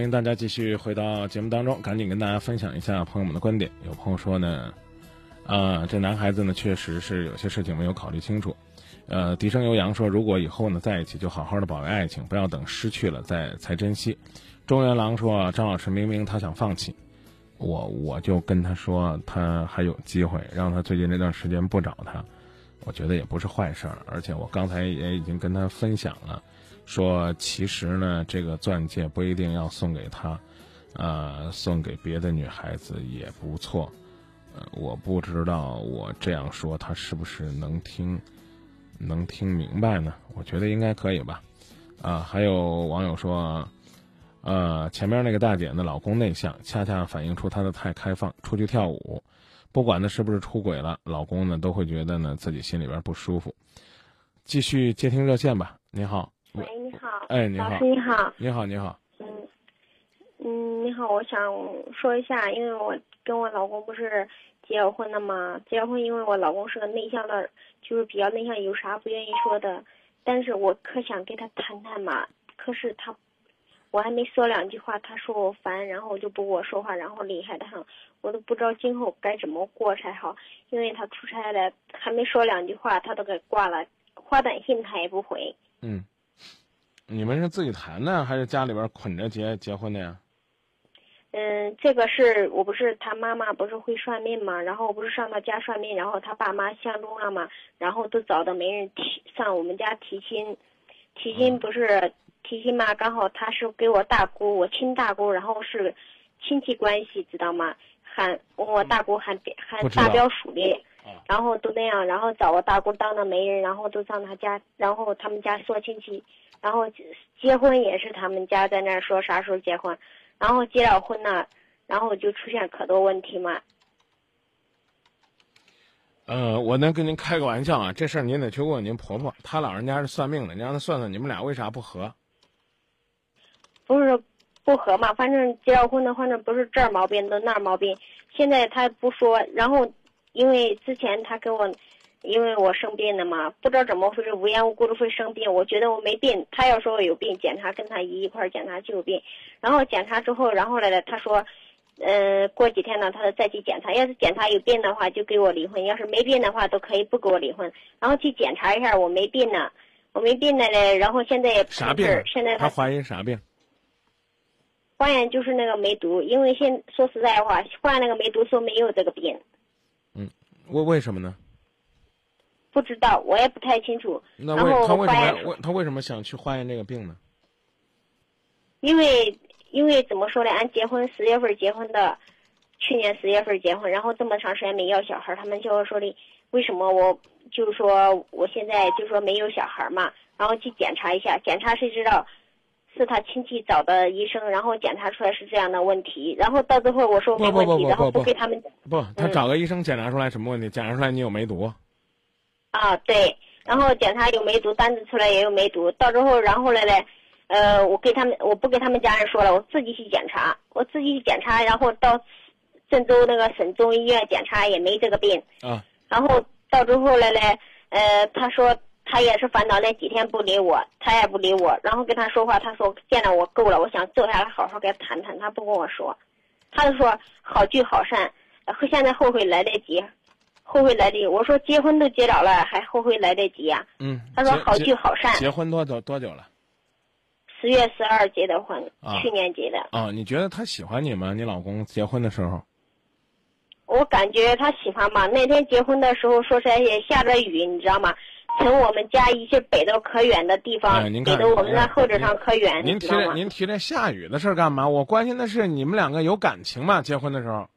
[0.00, 3.70] 欢迎大家继续回到节目当中，赶紧跟大家分享一下朋友们的观点。
[3.84, 4.72] 有朋友说呢，
[5.44, 8.56] 啊，这男孩子呢确实是有些事情没有考虑清楚。
[9.08, 14.16] 呃，笛声悠扬说，如果以后呢在一起，就好好的保卫爱情，不要等失去了再才珍惜。
[14.66, 16.96] 中原狼说，张老师明明他想放弃，
[17.58, 22.24] 我我就跟他说他还有机会，让他最近这段时间不找他，
[22.86, 23.98] 我觉得也不是坏事儿。
[24.06, 26.42] 而且我刚才也已经跟他分享了，
[26.90, 30.36] 说其实呢，这个钻戒不一定要送给他，
[30.94, 33.88] 呃，送给别的女孩子也不错。
[34.56, 38.20] 呃，我不知道我这样说他是不是能听。
[38.98, 40.12] 能听明白呢？
[40.34, 41.40] 我觉得应该可以吧。
[42.02, 43.66] 啊，还有网友说，
[44.40, 48.34] 呃，前面那个大姐呢，老公内向，恰恰反映出她的太开放。
[48.42, 49.22] 出去跳舞，
[49.70, 53.54] 不管她是不是出轨了，老公呢都会觉得呢自己心里边不舒服。
[54.44, 55.76] 继续接听热线吧。
[55.92, 56.32] 你好。
[56.54, 57.26] 喂，你好。
[57.28, 57.70] 哎，你好。
[57.70, 58.32] 老师你好。
[58.38, 58.98] 你好，你好。
[59.18, 59.26] 嗯，
[60.38, 61.40] 嗯，你好，我想
[61.92, 64.28] 说一下，因为我跟我老公不是。
[64.68, 65.60] 结了婚了嘛？
[65.68, 67.50] 结了婚，因为我老公是个内向的，
[67.82, 69.82] 就是比较内向，有啥不愿意说的。
[70.22, 72.24] 但是我可想跟他谈谈嘛，
[72.56, 73.12] 可是他，
[73.90, 77.84] 我还没说两句话，他说我烦，然后就不跟我说话，然后厉害的很，
[78.20, 80.36] 我都不知道今后该怎么过才好。
[80.68, 83.84] 因为他出差了，还没说两句话，他都给挂了，
[84.28, 85.52] 发短信他也不回。
[85.82, 86.04] 嗯，
[87.12, 90.16] 你们是自己谈的，还是家里边捆着结结婚的呀？
[91.32, 100.56] 嗯，这个是我不是他妈妈不是会算命嘛，然后我不是上他家算命，然后他爸妈相中了嘛，然后都找的媒人提上我们家提亲，
[101.16, 102.12] 提亲不是
[102.44, 105.92] 提亲嘛，刚好他是给我大姑，我亲大姑，然后是
[106.40, 107.74] 亲戚关系知道吗？
[108.04, 109.36] 喊我大姑喊
[109.68, 110.84] 喊大表叔的，
[111.28, 116.22] 然后都那样，然后找我大姑当的媒人，然后都上他家，然后他们家说亲戚，
[116.60, 116.84] 然后
[117.40, 119.96] 结婚也是他们家在那儿说啥时候结婚。
[120.38, 121.46] 然后结了婚呢，
[121.86, 123.60] 然后就出现可多问题嘛。
[126.26, 132.12] 呃，我能跟您开个玩笑啊，这事儿您得去问问您婆婆，她老人家是算命的，你让她算算你们俩为啥不和。
[133.86, 134.22] 不是
[134.64, 137.96] 不和嘛，反正结了婚的，反正不是这儿毛病，都那儿毛病。
[138.30, 139.92] 现在他不说，然后
[140.32, 141.72] 因为之前他跟我。
[142.22, 145.52] 因为我生病了嘛，不知道怎么回事，无缘无故的会生病。
[145.52, 149.22] 我觉得我没病，他要说我有病，检查跟他姨一块儿检查就有病。
[149.60, 151.44] 然后检查之后，然后来了，他说，
[151.98, 157.72] 呃，过几天呢，他说再去检查，要是检查有病的话就给我离婚，要是没病的话都可以不给我离婚。
[157.98, 159.70] 然后去检查一下，我没病呢，
[160.12, 160.98] 我没病呢嘞。
[160.98, 162.06] 然后现在也啥病？
[162.26, 163.40] 现在他怀疑啥病？
[164.98, 169.38] 化验就是那个梅毒，因为现说实在话，化验那个梅毒说没有这个病。
[170.14, 170.28] 嗯，
[170.68, 171.34] 为为什么呢？
[172.72, 174.22] 不知道，我也不太清楚。
[174.36, 177.16] 那为他为什么他为什么想去化验这个病呢？
[178.80, 179.36] 因为
[179.70, 180.50] 因为怎么说呢？
[180.50, 182.16] 俺结婚十月份结婚的，
[182.78, 186.16] 去年十月份结婚，然后这么长时间没要小孩，他们就说的
[186.50, 187.18] 为什么我
[187.50, 192.26] 就是说我现在就说没有小孩嘛，然后去检查一下，检查谁知道
[192.96, 200.68] 是他亲戚找的医生，然后检查出来是这样的问题，然后到最后我说没问题，然后不给他们不，他找个医生检查出来什么问题？
[200.70, 201.70] 检查出来你有梅毒。
[202.70, 207.04] 啊，对，然后检查有梅毒，单子出来也有梅毒，到之后，然后来嘞，
[207.48, 212.20] 呃，我给他们，我不给他们家人说了，我自己去检查，我自己去检查，然后到
[212.88, 217.40] 郑州那个省中医院检查也没这个病，啊，然后到之后来嘞，
[217.88, 226.16] 呃，他说他也是烦恼那几天不理我，他也不理我，然后跟他说话，他说见了我够了，我想坐下来好好跟他谈谈，他不跟我说，
[226.70, 228.32] 他就说好聚好散，
[228.88, 230.04] 现在后悔来得及。
[230.72, 233.84] 后悔来得及，我说结婚都结着了，还后悔来得及呀？
[233.98, 235.34] 嗯，他说好聚好散。
[235.34, 236.46] 结婚多久多久了？
[237.60, 238.80] 十月十二结的婚，
[239.20, 239.78] 去年结的。
[239.90, 241.34] 啊，你觉得他喜欢你吗？
[241.34, 242.62] 你老公结婚的时候？
[243.86, 245.26] 我感觉他喜欢吧。
[245.26, 248.14] 那天结婚的时候，说实在也下着雨，你知道吗？
[248.60, 254.88] 从我们家一直北到可远的地方，北到我们那后边上可远，您提这您提这下雨的事干嘛？
[254.88, 257.02] 我关心的是你们两个有感情吗？
[257.02, 257.68] 结婚的时候。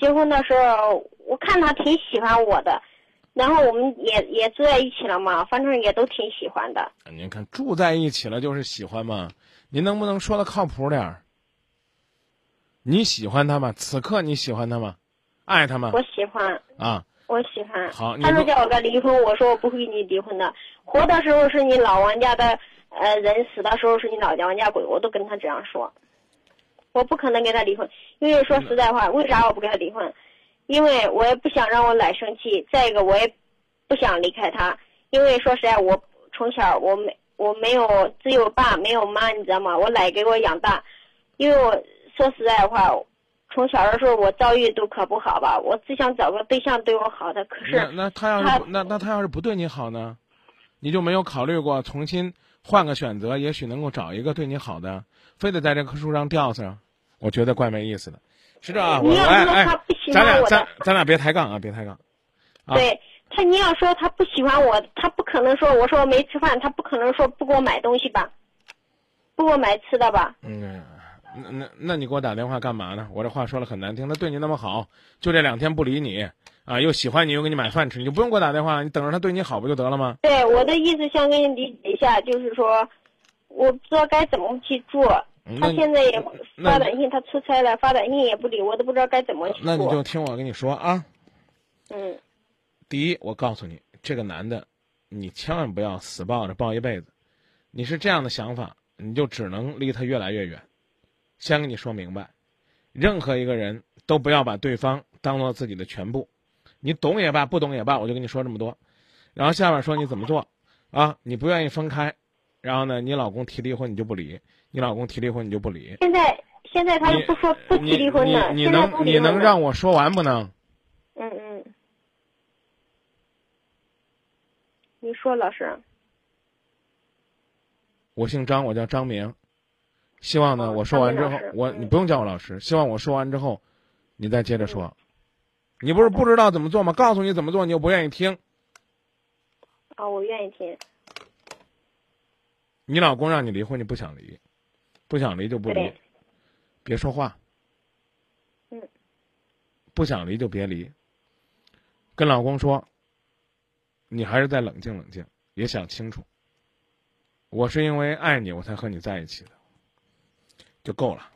[0.00, 2.80] 结婚的时候，我看他挺喜欢我的，
[3.34, 6.90] 然后我们也也住在一起了嘛，反正也都挺喜欢的。
[7.10, 9.28] 您看住在一起了就是喜欢嘛？
[9.70, 11.22] 您能不能说的靠谱点儿？
[12.82, 13.72] 你喜欢他吗？
[13.76, 14.96] 此刻你喜欢他吗？
[15.44, 15.90] 爱他吗？
[15.92, 17.90] 我喜欢啊，我喜欢。
[17.90, 20.54] 好，他说叫我跟离婚，我说我不会跟你离婚的。
[20.84, 22.58] 活的时候是你老王家的
[22.90, 25.92] 呃人，死的时候是你老王家鬼，我都跟他这样说。
[26.98, 27.88] 我不可能跟他离婚，
[28.18, 30.12] 因为说实在话，为啥我不跟他离婚？
[30.66, 33.34] 因为我也不想让我奶生气，再一个我也
[33.86, 34.76] 不想离开他，
[35.10, 39.78] 因为说实在，我从小我没我没有只有爸没有妈，你知道吗？
[39.78, 40.82] 我奶给我养大，
[41.36, 41.70] 因为我
[42.16, 42.90] 说实在话，
[43.54, 50.16] 从小的时候我遭遇都可不好吧，我只想找个对象对我好的，可是那他要是不那那他要是不对你好呢，
[50.80, 55.04] 你就没有考虑过重新换个选择，也许能够找一个对你好的，
[55.38, 56.76] 非得在这棵树上吊死？
[57.18, 58.18] 我觉得怪没意思的。
[58.60, 61.98] 是这样啊，我你要说哎哎他不喜，咱俩欢我的咱咱俩别抬杠啊，别抬杠。
[62.64, 63.00] 啊对
[63.30, 68.30] 他，你要说他不喜欢我，他不可能说我说我没吃饭，他不可能说不给我买东西吧，
[69.36, 70.34] 不给我买吃的吧？
[70.42, 70.82] 嗯，
[71.36, 73.06] 那那那你给我打电话干嘛呢？
[73.12, 74.86] 我这话说了很难听，他对你那么好，
[75.20, 76.28] 就这两天不理你
[76.64, 80.16] 啊，又喜欢你，又给你买饭吃，你就不用给我打电话，你等着他对你好不就得了吗？
[80.22, 82.88] 对，我的意思想跟你理解一下，就是说，
[83.48, 85.24] 我不知道该怎么去做。
[85.60, 86.20] 他现在也
[86.62, 89.60] 发短信，他出差了，发短信也不理我，都不知道该怎么去。
[89.64, 91.04] 那你就听我跟你说啊，
[91.90, 92.18] 嗯
[92.88, 94.66] 第一，我告诉你，这个男的，
[95.08, 97.06] 你千万不要死抱着抱一辈子。
[97.70, 100.60] 你是这样的想法，你就只能离他越来越远。
[101.38, 102.30] 先跟你说明白，
[102.92, 106.28] 任何一个人都不要把对方当做自己的全部。
[106.80, 108.76] 你懂也罢，不懂也罢，我就跟你说这么多。
[109.34, 110.46] 然后下面说你怎么做
[110.90, 111.16] 啊？
[111.22, 112.14] 你不愿意分开，
[112.60, 114.40] 然后呢，你老公提离婚你就不理，
[114.70, 115.96] 你老公提离婚你就不离。
[116.00, 120.50] 现在现在他你又不说不提离婚的，你能你能让我说完不能？
[121.14, 121.64] 嗯嗯，
[125.00, 125.80] 你说老师，
[128.14, 129.34] 我姓张，我叫张明。
[130.20, 132.60] 希望呢，哦我说完之后我你不用叫我老师。
[132.60, 133.62] 希望我说完之后，
[134.16, 134.96] 你再接着说。
[135.80, 136.92] 你不是不知道怎么做吗？
[136.92, 138.36] 告诉你怎么做，你又不愿意听。
[139.94, 140.76] 啊，我愿意听。
[142.84, 144.40] 你老公让你离婚，你不想离，
[145.08, 145.92] 不想离就不离，
[146.84, 147.36] 别说话。
[148.70, 148.88] 嗯。
[149.94, 150.88] 不想离就别离。
[152.14, 152.86] 跟老公说，
[154.08, 156.24] 你还是再冷静冷静，也想清楚。
[157.48, 159.50] 我是因为爱你，我才和你在一起的，
[160.84, 161.30] 就够了。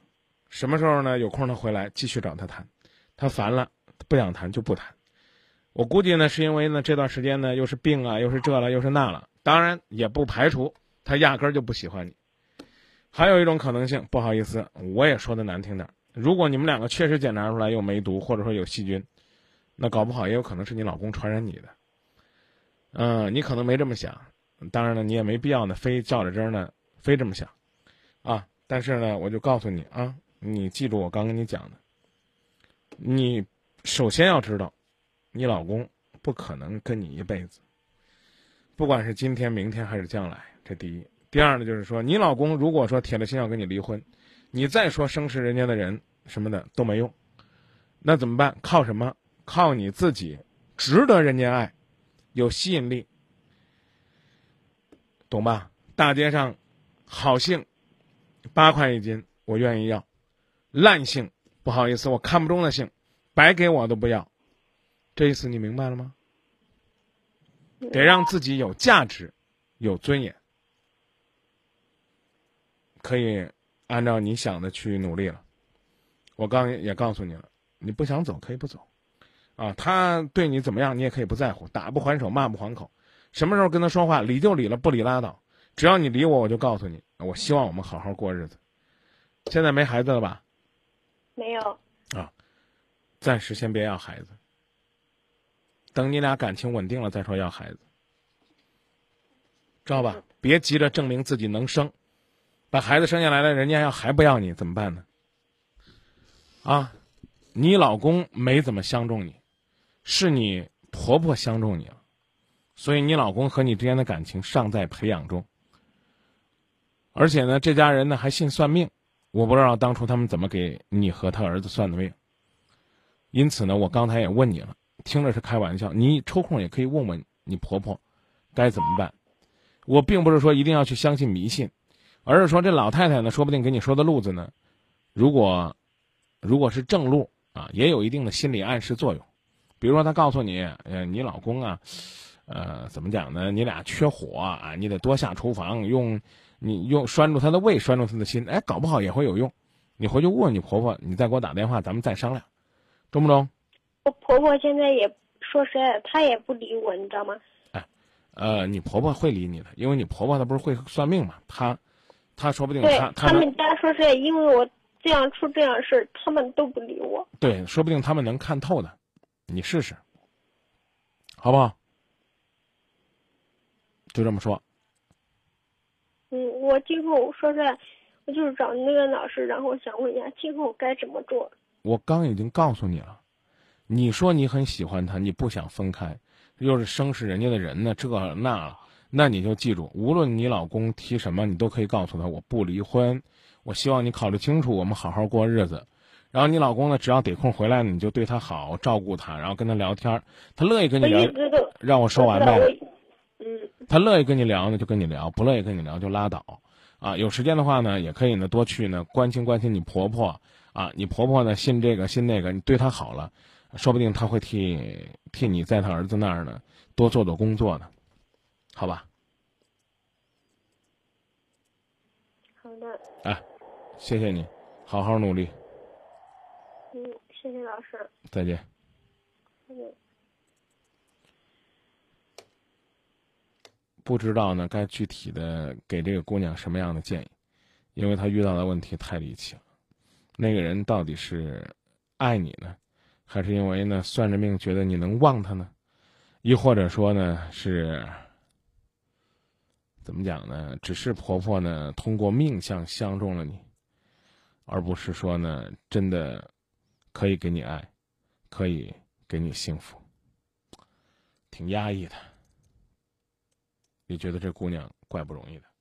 [0.51, 1.19] 什么时候呢？
[1.19, 2.69] 有空他回来继续找他谈，
[3.17, 3.71] 他烦了
[4.07, 4.95] 不想谈就不谈。
[5.73, 9.29] 我估计呢，是因为呢这段时间呢又是病啊，又是这了，又是那了。
[9.43, 12.15] 当然也不排除他压根儿就不喜欢你。
[13.13, 19.05] 还有一种可能性，不好意思，我也说的难听点，如果你们两个确实检查出来有梅毒，或者说有细菌，
[19.77, 21.69] 那搞不好也有可能是你老公传染你的。
[22.93, 24.19] 嗯、你可能没这么想，
[24.71, 27.49] 当然了，你也没必要呢，非较着真儿呢，非这么想，
[28.23, 28.47] 啊。
[28.67, 31.77] 但是呢，我就告诉你啊，你记住我刚跟你讲的，
[32.97, 33.45] 你
[33.85, 34.73] 首先要知道，
[35.33, 35.87] 你老公
[36.23, 37.61] 不可能跟你一辈子，
[38.75, 41.07] 不管是今天、明天还是将来，这第一。
[41.33, 44.05] 第二呢，就是说，你老公如果说铁了心要跟你离婚，
[44.51, 47.13] 你再说生是人家的人什么的都没用，
[48.01, 48.59] 那怎么办？
[48.61, 49.17] 靠什么？
[49.47, 50.39] 靠你自己，
[50.77, 51.73] 值得人家爱，
[52.35, 53.09] 有吸引力，
[55.31, 55.71] 懂吧？
[55.97, 56.55] 大街上，
[57.07, 57.65] 好性，
[58.53, 60.05] 八块一斤，我愿意要；
[60.71, 61.31] 烂性，
[61.63, 62.91] 不好意思，我看不中的性，
[63.33, 64.31] 白给我都不要。
[65.17, 66.13] 这意思你明白了吗？
[67.91, 69.33] 得让自己有价值，
[69.79, 70.37] 有尊严。
[73.03, 73.47] 可以
[73.89, 75.43] 按照你想的去努力了。
[76.37, 77.49] 我刚也告诉你了，
[77.79, 78.81] 你不想走可以不走，
[79.57, 82.91] 啊，他对你怎么样你也可以不在乎，打不还手，骂不还口，
[83.33, 85.43] 什么时候跟他说话理就理了，不理拉倒。
[85.77, 88.57] 只要你理我，我就告诉你，我希望我们好好过日子。
[89.47, 90.43] 现在没孩子了吧？
[91.35, 91.79] 没有，
[92.15, 92.33] 啊
[93.21, 94.29] 暂时先别要孩子，
[95.93, 97.79] 等你俩感情稳定了再说要孩子，
[99.85, 100.23] 知道吧？
[100.41, 101.93] 别急着证明自己能生，
[102.73, 105.05] 把孩子生下来了，人家要还不要你怎么办呢？
[106.63, 106.95] 啊，
[107.53, 109.35] 你老公没怎么相中你，
[110.05, 111.99] 是你婆婆相中你了，
[112.75, 115.45] 所以你老公和你之间的感情尚在培养中。
[117.13, 118.89] 而且呢，这家人呢还信算命，
[119.33, 122.11] 我不知道当初他们怎么给你和他儿子算的命。
[123.33, 128.01] 因此呢，我刚才也问你了，听着是开玩笑，你抽空也可以问问你婆婆
[128.55, 129.13] 该怎么办。
[129.85, 131.71] 我并不是说一定要去相信迷信，
[132.25, 134.51] 而是说这老太太呢，说不定给你说的路子呢，
[135.13, 135.75] 如果
[136.41, 139.25] 如果是正路啊，也有一定的心理暗示作用。
[139.79, 141.81] 比如说，她告诉你，呃，你老公啊，
[142.47, 143.51] 呃，怎么讲呢？
[143.51, 146.21] 你俩缺火啊，你得多下厨房，用
[146.61, 149.53] 你用拴住他的胃，拴住他的心，哎，搞不好也会有用。
[149.97, 152.43] 你回去问问你婆婆，你再给我打电话，咱们再商量。
[153.11, 153.49] 中不中？
[154.05, 155.09] 我婆婆现在也
[155.41, 157.35] 说实在，她也不理我，你知道吗？
[158.35, 161.79] 呃，你婆婆会理你的，因为你婆婆她不是会算命嘛，她，
[162.43, 164.69] 她说不定对她她能他们家说是，因为我
[165.01, 167.27] 这样出这样事儿，他们都不理我。
[167.39, 168.91] 对，说不定他们能看透的，
[169.47, 169.95] 你试试，
[171.37, 171.77] 好不好？
[174.13, 174.61] 就这么说，
[176.31, 177.79] 嗯，我今后说实在，
[178.27, 181.51] 我就是找那个老师，然后想问一下，今后该怎么做？
[181.83, 183.21] 我刚已经告诉你了，
[183.87, 186.19] 你说你很喜欢他，你不想分开，
[186.59, 188.79] 又是生是人家的人呢，这那了，
[189.15, 193.23] 那你就记住，无论你老公提什么，你都可以告诉他，我不离婚，
[193.63, 195.87] 我希望你考虑清楚，我们好好过日子。
[196.31, 200.23] 然后你老公呢，只要得空回来，你就对他好，照顾他，然后跟他聊天，
[200.57, 201.31] 他乐意跟你聊。
[201.79, 202.59] 让我说完呗。
[203.39, 203.47] 嗯。
[203.87, 206.61] 他乐意跟你聊呢，就跟你聊；不乐意跟你聊，就拉倒。
[206.99, 210.41] 啊，有时间的话呢，也可以呢，多去呢关心关心你婆婆。
[210.73, 213.31] 啊，你婆婆呢信这个信那个，你对她好了，
[213.75, 214.79] 说不定她会替
[215.33, 216.63] 替你在她儿子那儿呢
[216.95, 217.87] 多做做工作呢，
[218.75, 219.07] 好吧？
[222.55, 223.01] 好的。
[223.25, 223.43] 哎，
[223.99, 224.47] 谢谢你，
[224.87, 225.49] 好好努力。
[226.95, 228.11] 嗯，谢谢老师。
[228.31, 228.57] 再见。
[229.69, 229.95] 再见。
[234.05, 237.31] 不知道呢，该具体的给这个姑娘什么样的建议，
[237.95, 239.63] 因为她遇到的问题太离奇了。
[240.37, 241.65] 那个人到底是
[242.17, 242.77] 爱你呢，
[243.25, 245.71] 还是因为呢算着命觉得你能忘他呢？
[246.43, 248.05] 亦或者说呢是
[250.05, 250.77] 怎么讲呢？
[250.83, 253.59] 只是婆婆呢通过命相相中了你，
[254.65, 256.53] 而不是说呢真的
[257.13, 257.89] 可以给你爱，
[258.49, 258.93] 可以
[259.29, 259.97] 给你幸福，
[261.51, 262.17] 挺压抑的。
[264.07, 265.72] 你觉得这姑娘怪不容易的。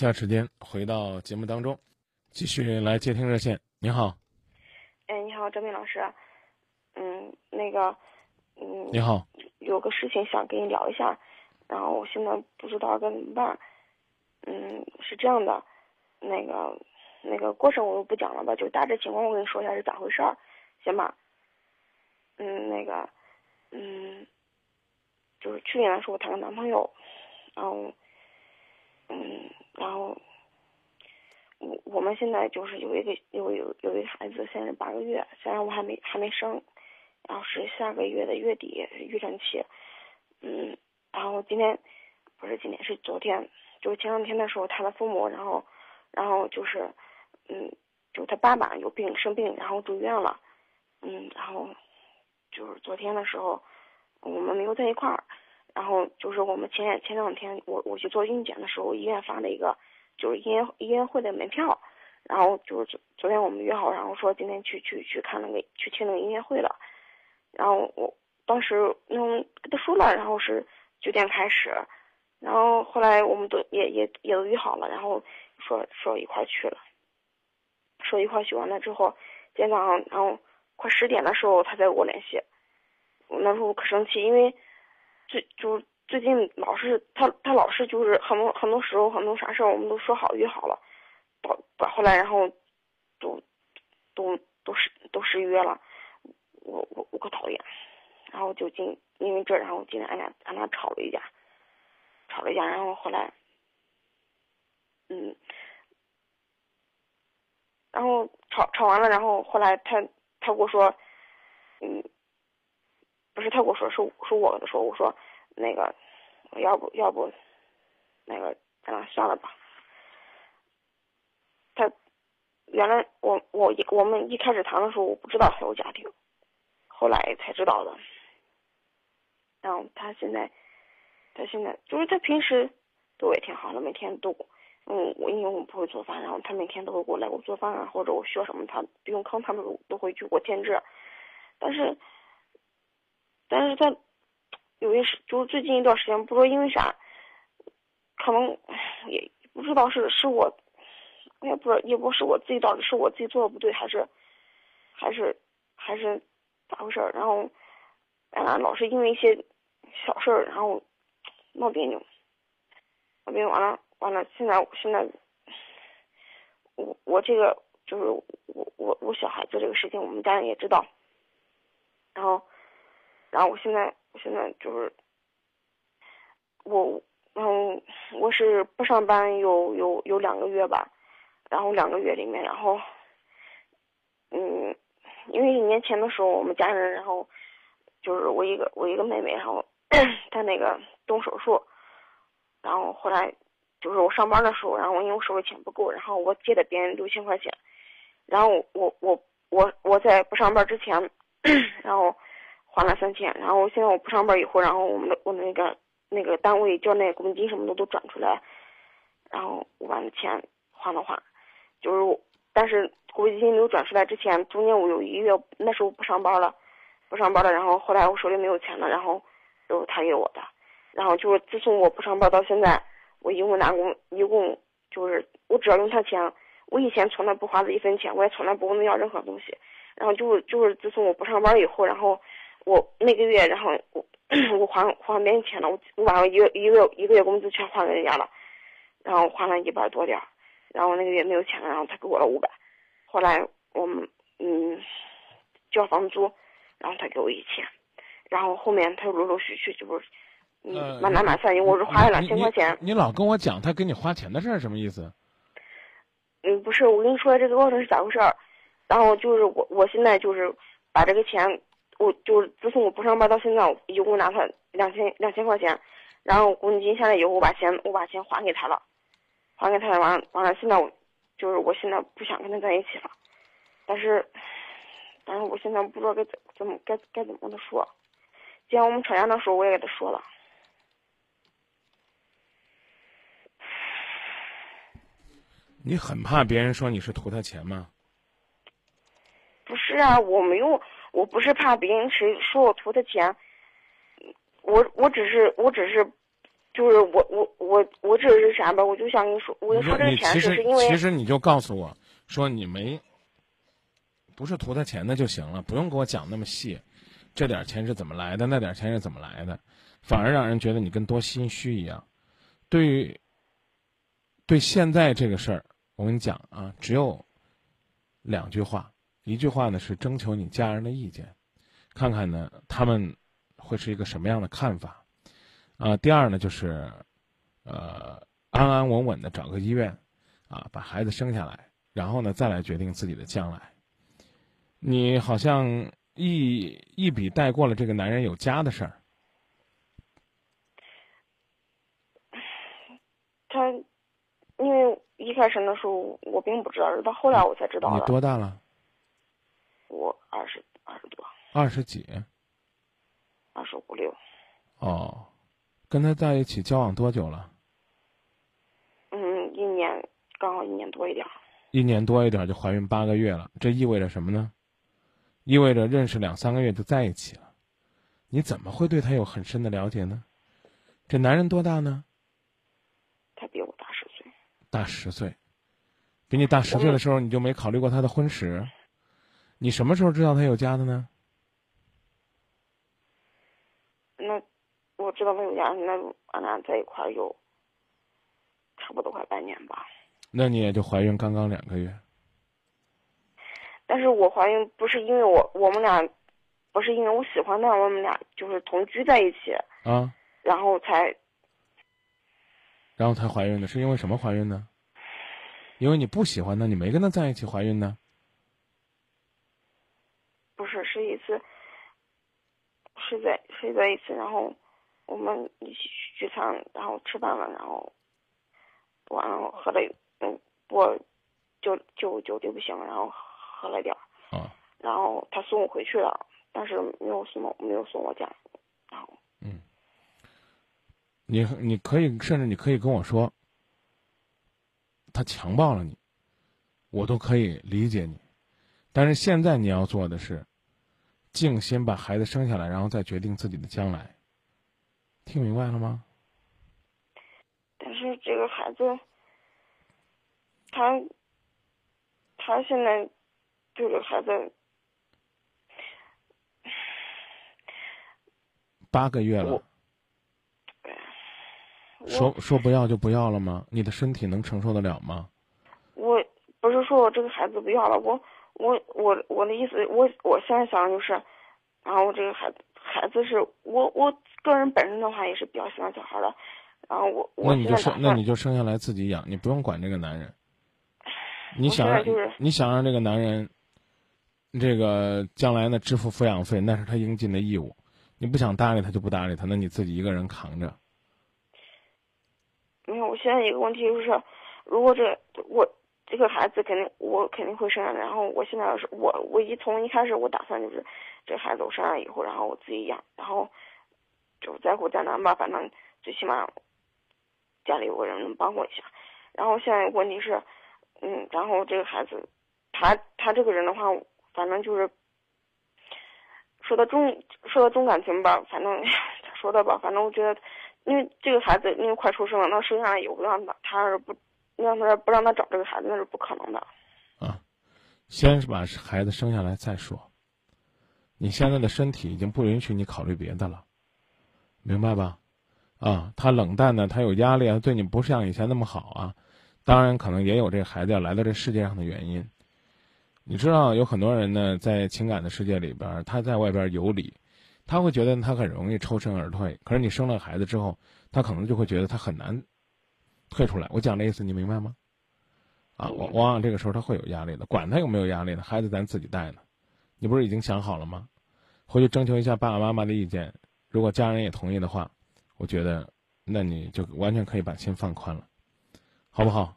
[0.00, 1.78] 下时间回到节目当中，
[2.30, 3.60] 继续来接听热线。
[3.80, 4.16] 你好，
[5.08, 6.02] 哎，你好，张明老师，
[6.94, 7.94] 嗯，那个，
[8.56, 9.26] 嗯，你好，
[9.58, 11.18] 有个事情想跟你聊一下，
[11.68, 13.58] 然后我现在不知道该怎么办。
[14.46, 15.62] 嗯，是这样的，
[16.18, 16.80] 那个，
[17.20, 20.34] 那个过程我就不讲了吧，就大致情况我跟你说一下是咋回事儿，
[20.82, 21.14] 行吧？
[22.38, 23.06] 嗯，那个，
[23.70, 24.26] 嗯，
[25.42, 26.90] 就是去年的时候我谈个男朋友，
[27.54, 27.92] 然后。
[29.12, 30.16] 嗯，然后
[31.58, 36.62] 我我们现在就是有一个有有有一个孩子，现在八个月，虽然我还没还没生，
[37.28, 39.64] 然后是下个月的月底预产期，
[40.42, 40.76] 嗯，
[41.12, 41.76] 然后今天
[42.38, 43.48] 不是今天是昨天，
[43.80, 45.64] 就前两天的时候，他的父母然后
[46.12, 46.88] 然后就是
[47.48, 47.70] 嗯，
[48.14, 50.38] 就他爸爸有病生病，然后住院了，
[51.02, 51.68] 嗯，然后
[52.52, 53.60] 就是昨天的时候
[54.20, 55.24] 我们没有在一块儿，
[55.74, 59.76] 然后就是我们前前两天我我去做孕检的时候，医院发了一个。
[60.18, 61.80] 就是音乐音乐会的门票，
[62.24, 66.76] 然后就是昨昨天我们约好，然后说今天去去去看那个去听那个音乐会了，
[67.52, 68.12] 然后我
[68.44, 70.66] 当时嗯跟他说了，然后是
[71.00, 71.74] 九点开始，
[72.38, 75.24] 然后后来我们都也也也都约好了，然后
[75.56, 76.76] 说说一块去了，
[78.02, 79.16] 说一块去完了之后，
[79.54, 80.38] 今天早上然后
[80.76, 82.38] 快十点的时候他再给我联系，
[83.28, 84.54] 我那时候可生气，因为
[85.30, 85.86] 最就是。
[86.10, 90.76] 最近老是他，他老是就是很多很多时候很多啥事儿，我们都说好约好了，
[91.40, 92.48] 到到后来然后
[93.20, 93.40] 都
[94.12, 95.80] 都都失都失约了，
[96.62, 97.64] 我我我可讨厌，
[98.32, 101.22] 然后就今因为这，然后今天俺俩俺俩吵了一架，
[102.28, 103.32] 吵了一架，然后后来，
[105.10, 105.36] 嗯，
[107.92, 110.02] 然后吵吵完了，然后后来他
[110.40, 110.92] 他跟我说，
[111.82, 112.02] 嗯，
[113.34, 113.96] 不是他跟我说，是
[114.28, 115.14] 是我跟他说，我说。
[115.56, 115.94] 那个，
[116.60, 117.30] 要不要不，
[118.24, 119.52] 那个咱俩算了吧。
[121.74, 121.90] 他
[122.66, 126.08] 原来我我一我们一开始谈的时候，我不知道他有家庭，
[126.86, 127.96] 后来才知道的。
[129.60, 130.50] 然后他现在，
[131.34, 132.70] 他现在就是他平时
[133.18, 134.34] 对我也挺好的，每天都
[134.86, 140.80] 嗯，我因为我不会做饭，然后他每天都会过来给我做饭啊，或者我需要什么，他用康他们都会去给我添置。
[141.58, 141.96] 但是，
[143.50, 143.94] 但是他。
[144.82, 146.96] 有些是，就是最近一段时间，不知道因为啥，
[148.16, 148.56] 可能
[149.08, 150.56] 也不知道是是我，
[151.40, 154.08] 我也不知道也不是我自己到底是我自己做的不对，还是
[154.94, 155.36] 还是
[155.74, 156.18] 还是
[156.66, 157.10] 咋回事儿？
[157.12, 157.50] 然后，
[158.30, 159.36] 俺俩老是因为一些
[160.06, 160.82] 小事儿，然后
[161.52, 161.98] 闹别扭，
[163.26, 165.06] 闹别扭完了完了，现在现在
[166.76, 167.54] 我我这个
[167.86, 168.04] 就是
[168.46, 170.86] 我我我小孩子这个事情，我们家人也知道，
[172.14, 172.42] 然后
[173.30, 173.94] 然后我现在。
[174.12, 174.92] 我现在就是
[176.64, 177.00] 我，
[177.36, 177.80] 嗯，
[178.18, 180.90] 我是不上班有有有两个月吧，
[181.48, 182.76] 然后两个月里面，然后，
[184.32, 184.74] 嗯，
[185.28, 187.24] 因为一年前的时候，我们家人，然后
[188.02, 189.64] 就是我一个我一个妹妹，然后
[190.32, 191.62] 她那个动手术，
[192.62, 193.32] 然后后来
[193.80, 197.56] 就是我上班的时候，然后因为我手里钱不够，然后我借的别人六千块钱，
[198.26, 199.16] 然后我我
[199.50, 201.08] 我我在不上班之前，
[201.84, 202.12] 然后。
[202.72, 205.76] 还了三千，然后现在我不上班以后，然后我们的我那个
[206.08, 208.40] 那个单位交那个公积金什么的都转出来，
[209.28, 210.40] 然后我把那钱
[210.72, 211.20] 还了还，
[211.80, 212.20] 就是，
[212.52, 216.54] 但是公积金没有转出来之前，中间我有一个月那时候不上班了，
[217.08, 219.20] 不上班了，然后后来我手里没有钱了，然后
[219.68, 220.40] 就是他给我的，
[220.92, 222.80] 然后就是自从我不上班到现在，
[223.20, 224.56] 我一共拿过一共
[224.92, 226.32] 就是我只要用他钱，
[226.68, 229.56] 我以前从来不花这一分钱，我也从来不问他要任何东西，
[229.96, 232.20] 然后就就是自从我不上班以后，然后。
[232.66, 234.04] 我那个月，然后我
[234.60, 238.28] 我还还别人钱了，我我把我一个一个一个月工资全还给人家了，
[239.02, 240.22] 然后还了一百多点儿，
[240.72, 242.48] 然后那个月没有钱了，然后他给我了五百，
[243.06, 244.08] 后来我们
[244.38, 244.80] 嗯
[245.72, 246.30] 交房租，
[246.78, 247.64] 然后他给我一千，
[248.28, 250.06] 然后后面他陆陆续续就是
[250.62, 252.76] 嗯满打满算，因为我是花了两千块钱。
[252.80, 255.12] 你老跟我讲他给你花钱的事儿，什么意思？
[256.42, 258.36] 嗯，不是，我跟你说这个过程是咋回事儿，
[258.86, 260.54] 然后就是我我现在就是
[260.92, 261.60] 把这个钱。
[262.00, 265.78] 我就是自从我不上班到现在，一共拿他两千两千块钱，
[266.22, 268.80] 然后公积金下来以后，我把钱我把钱还给他了，
[269.54, 270.90] 还给他了，完完了，现在我
[271.36, 273.10] 就是我现在不想跟他在一起了，
[273.84, 274.26] 但是，
[275.26, 277.86] 但是我现在不知道该怎怎么该该怎么跟他说。
[278.70, 280.22] 既然我们吵架的时候我也给他说了，
[285.84, 287.88] 你很怕别人说你是图他钱吗？
[289.66, 290.80] 不是啊，我没有。
[291.12, 293.34] 我不是怕别人谁说我图他钱，
[294.62, 296.04] 我我只是我只是，
[296.72, 298.84] 就是我我我我只是啥吧？
[298.84, 301.96] 我就想跟你说，我就说这个钱是因为其实你就告诉我
[302.26, 303.00] 说你没，
[304.36, 306.78] 不是图他钱的就行了，不用给我讲那么细，
[307.34, 309.58] 这点钱是怎么来的，那点钱是怎么来的，
[310.02, 312.06] 反而让人觉得你跟多心虚一样。
[312.68, 313.20] 对于
[314.46, 315.64] 对现在这个事儿，
[315.96, 317.24] 我跟你讲啊，只有
[318.22, 318.92] 两句话。
[319.24, 321.34] 一句话呢是征求你家人的意见，
[321.94, 323.16] 看看呢他们
[323.56, 325.04] 会是一个什么样的看法，
[325.76, 326.90] 啊，第二呢就是，
[327.64, 329.96] 呃，安安稳稳的找个医院，
[330.48, 333.60] 啊，把孩子生下来，然后呢，再来决定自己的将来。
[334.78, 335.66] 你好像
[336.14, 338.92] 一一笔带过了这个男人有家的事儿。
[343.48, 343.70] 他
[344.58, 348.06] 因为一开始的时候我并不知道，到后来我才知道你。
[348.06, 348.58] 多大了？
[349.90, 352.06] 我二十二十多，二十几？
[353.52, 354.14] 二十五六。
[354.78, 355.26] 哦，
[355.88, 357.50] 跟他在一起交往多久了？
[359.10, 361.30] 嗯，一年刚好一年多一点儿。
[361.72, 364.52] 一年多一点就怀孕八个月了，这意味着什么呢？
[365.44, 367.52] 意味着认识两三个月就在一起了。
[368.28, 370.22] 你怎么会对他有很深的了解呢？
[371.08, 372.04] 这男人多大呢？
[373.34, 374.32] 他比我大十岁。
[374.70, 375.34] 大十岁，
[376.28, 378.64] 比你大十岁的时候，你就没考虑过他的婚史？
[379.62, 381.06] 你什么时候知道他有家的呢？
[384.16, 384.40] 那
[384.96, 385.92] 我知道他有家，那
[386.28, 387.36] 俺俩在一块儿有
[388.78, 389.86] 差不多快半年吧。
[390.30, 391.94] 那你也就怀孕刚刚两个月。
[393.86, 396.08] 但是我怀孕不是因为我我们俩，
[396.72, 399.52] 不是因为我喜欢他，我们俩就是同居在一起，
[399.84, 400.10] 啊，
[400.42, 401.14] 然后才
[402.96, 404.66] 然后才怀孕的，是因为什么怀孕呢？
[405.76, 407.98] 因为你不喜欢他，你没跟他在一起怀孕呢？
[410.60, 411.40] 不是是一次，
[412.98, 414.54] 是在是在一次，然后
[415.06, 417.90] 我们一起去聚餐，然后吃饭了，然后
[419.08, 419.80] 完了喝了，
[420.18, 420.38] 嗯，
[420.68, 420.98] 我
[421.62, 428.30] 就就酒就不行，然后喝了点儿，啊，然后他送我回去了，但是没有送我没有送我家，
[428.90, 429.62] 然后嗯。
[431.24, 433.32] 你你可以甚至你可以跟我说，
[435.14, 435.96] 他强暴了你，
[436.90, 438.20] 我都可以理解你，
[438.92, 440.44] 但是现在你要做的是，
[441.32, 444.14] 静心把孩子生下来，然后再决定自己的将来。
[445.24, 446.04] 听明白了吗？
[447.78, 448.98] 但是这个孩子，
[450.70, 451.00] 他
[452.36, 453.08] 他现在
[453.74, 454.52] 这个孩子，
[458.90, 459.62] 八个月了我，
[462.08, 463.64] 说说不要就不要了吗？
[463.70, 465.28] 你的身体能承受得了吗？
[465.94, 466.22] 我
[466.60, 468.20] 不是说我这个孩子不要了，我
[468.60, 471.12] 我我我的意思，我我现在想的就是，
[471.82, 476.34] 然后我这个孩子孩子是我我个人本身的话也是比较喜欢小孩的，
[476.88, 480.32] 然后我那你就生，那你就生下来自己养，你不用管这个男人。
[481.58, 483.48] 你想让就是你想让这个男人，
[484.60, 487.74] 这个将来呢支付抚养费，那是他应尽的义务。
[488.18, 490.72] 你不想搭理他就不搭理他，那你自己一个人扛着。
[492.86, 494.22] 没有，我现在一个问题就是，
[494.64, 495.66] 如果这我
[496.10, 500.84] 这个孩子肯定我肯定会生下来，然后我现在是我我一从一开始我打算就是
[501.24, 503.48] 这孩子我生下来以后，然后我自己养，然后
[504.40, 505.70] 就再苦再难吧，反正
[506.02, 506.46] 最起码
[507.64, 508.82] 家里有个人能帮我一下。
[509.32, 510.42] 然后现在问题是，
[511.00, 512.28] 嗯，然后这个孩子
[512.72, 513.84] 他他这个人的话，
[514.34, 514.90] 反正就是
[516.60, 518.84] 说的重说的重感情吧，反正
[519.40, 520.38] 说的吧，反正我觉得。
[520.84, 524.14] 因为这个孩子因为快出生了，那生下来以后让他他要是不
[524.62, 526.66] 让他不让他找这个孩子，那是不可能的。
[527.18, 527.40] 啊，
[528.08, 530.00] 先是把孩子生下来再说。
[531.18, 533.64] 你现在的身体已经不允许你考虑别的了，
[534.62, 535.18] 明白吧？
[535.78, 539.14] 啊，他冷淡呢，他有压力啊，对你不像以前那么好啊。
[539.64, 542.26] 当然，可能也有这孩子要来到这世界上的原因。
[543.24, 547.12] 你知道，有很多人呢，在情感的世界里边，他在外边游离。
[547.66, 550.76] 他会觉得他很容易抽身而退，可是你生了孩子之后，
[551.12, 552.42] 他可能就会觉得他很难
[553.30, 553.66] 退出来。
[553.70, 554.74] 我讲的意思你明白吗？
[555.76, 558.42] 啊，往往往这个时候他会有压力的，管他有没有压力呢？
[558.42, 559.40] 孩子咱自己带呢，
[559.98, 561.08] 你不是已经想好了吗？
[561.64, 563.32] 回去征求一下爸爸妈妈的意见，
[563.70, 564.90] 如果家人也同意的话，
[565.38, 565.90] 我觉得
[566.24, 568.26] 那你就完全可以把心放宽了，
[569.10, 569.56] 好不好？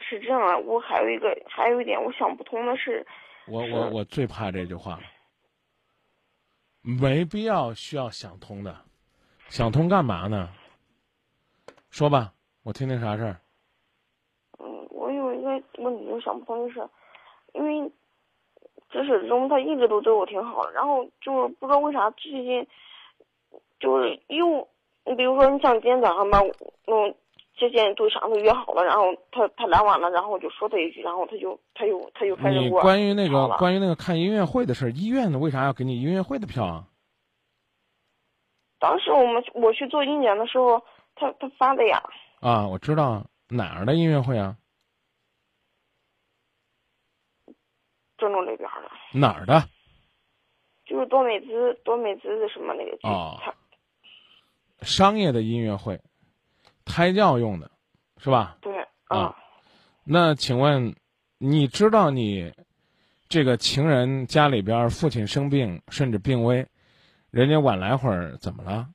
[0.00, 3.06] 是这样啊，我还有一个还有一点我想不通的是，
[3.46, 5.02] 我我我最怕这句话了。
[6.82, 8.76] 没必要需要想通的，
[9.48, 10.52] 想通干嘛呢？
[11.92, 12.32] 说吧，
[12.64, 13.36] 我听听啥事儿。
[14.58, 16.88] 嗯，我有一个问题我想不通，就是
[17.52, 17.92] 因为
[18.90, 22.66] 自始至终他一直都对我挺好的，然后就是不知道为啥最近
[23.78, 24.66] 就是又，
[25.04, 26.40] 你比如说你像今天早上吧，
[26.86, 27.14] 嗯，
[27.56, 36.86] 之前对啥都约好了，然后他他来晚了，然后我就说他一句，然后他就他又他又开始你我关于那个关于那个看音乐会的事儿，医院的为啥要给你音乐会的票啊？
[38.78, 40.82] 当时我们我去做音检的时候，
[41.14, 42.02] 他他发的呀，
[42.40, 44.56] 啊，我知道哪儿的音乐会啊？
[48.16, 49.68] 郑州那边的，哪儿的？
[50.84, 53.38] 就是多美滋多美滋的什么那个剧，哦
[54.80, 56.00] 商业的音乐会，
[56.84, 57.70] 胎教用的，
[58.18, 58.58] 是吧？
[58.60, 59.36] 对，啊。
[60.04, 60.94] 那请问，
[61.38, 62.52] 你知道你
[63.28, 66.66] 这个情人家里边父亲生病甚至病危，
[67.30, 68.88] 人家晚来会儿怎么了？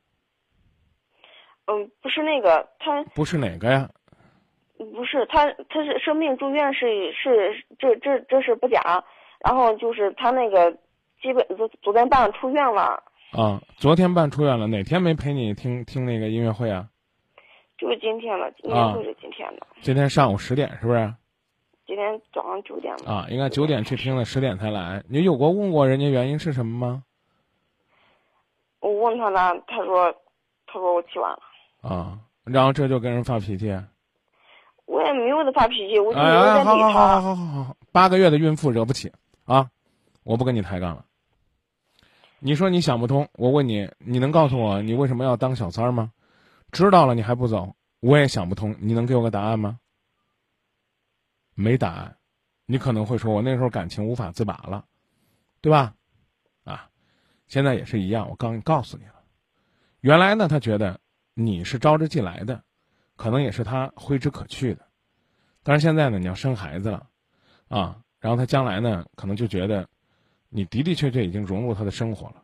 [1.68, 3.89] 嗯，不是那个他，不是哪个呀？
[4.78, 9.03] 不是他，他是生病住院是是这这这是不假，
[9.43, 10.72] 然后就是他那个
[11.22, 13.03] 基本昨昨天半出院了。
[13.34, 16.88] 啊，昨天办出院了，哪天没陪你听听那个音乐会啊？
[17.78, 19.68] 就是今天了，音乐会是今天的。
[19.82, 21.13] 今天上午十点是不是？
[21.86, 23.11] 今天早上九点了。
[23.11, 25.03] 啊，应该九点去听的，十点才来。
[25.09, 27.03] 你有过问过人家原因是什么吗？
[28.80, 30.13] 我问他了，他说，
[30.65, 31.39] 他说我起晚了。
[31.88, 33.67] 啊，然后这就跟人发脾气。
[34.85, 36.75] 我也没有的发脾气，我就没有在理他。
[36.75, 39.11] 好好好好好好，八个月的孕妇惹不起
[39.45, 39.69] 啊！
[40.23, 41.05] 我不跟你抬杠了。
[42.39, 46.11] 你说你想不通，我问你，你能告诉我你为什么要当小三儿吗？
[46.71, 48.75] 知道了你还不走，我也想不通。
[48.79, 49.79] 你能给我个答案吗？
[51.55, 52.17] 没答案。
[52.65, 54.85] 你可能会说，我那时候感情无法自拔了，
[55.61, 55.93] 对吧？
[56.65, 56.89] 啊，
[57.47, 58.29] 现在也是一样。
[58.29, 59.15] 我刚告诉你了，
[60.01, 60.99] 原来呢，他觉得
[61.39, 62.63] 你是招之即来的。
[63.15, 64.85] 可能也是他挥之可去的，
[65.63, 67.07] 但是现在呢，你要生孩子了，
[67.67, 69.88] 啊，然后他将来呢，可能就觉得，
[70.49, 72.43] 你的的确确已经融入他的生活了。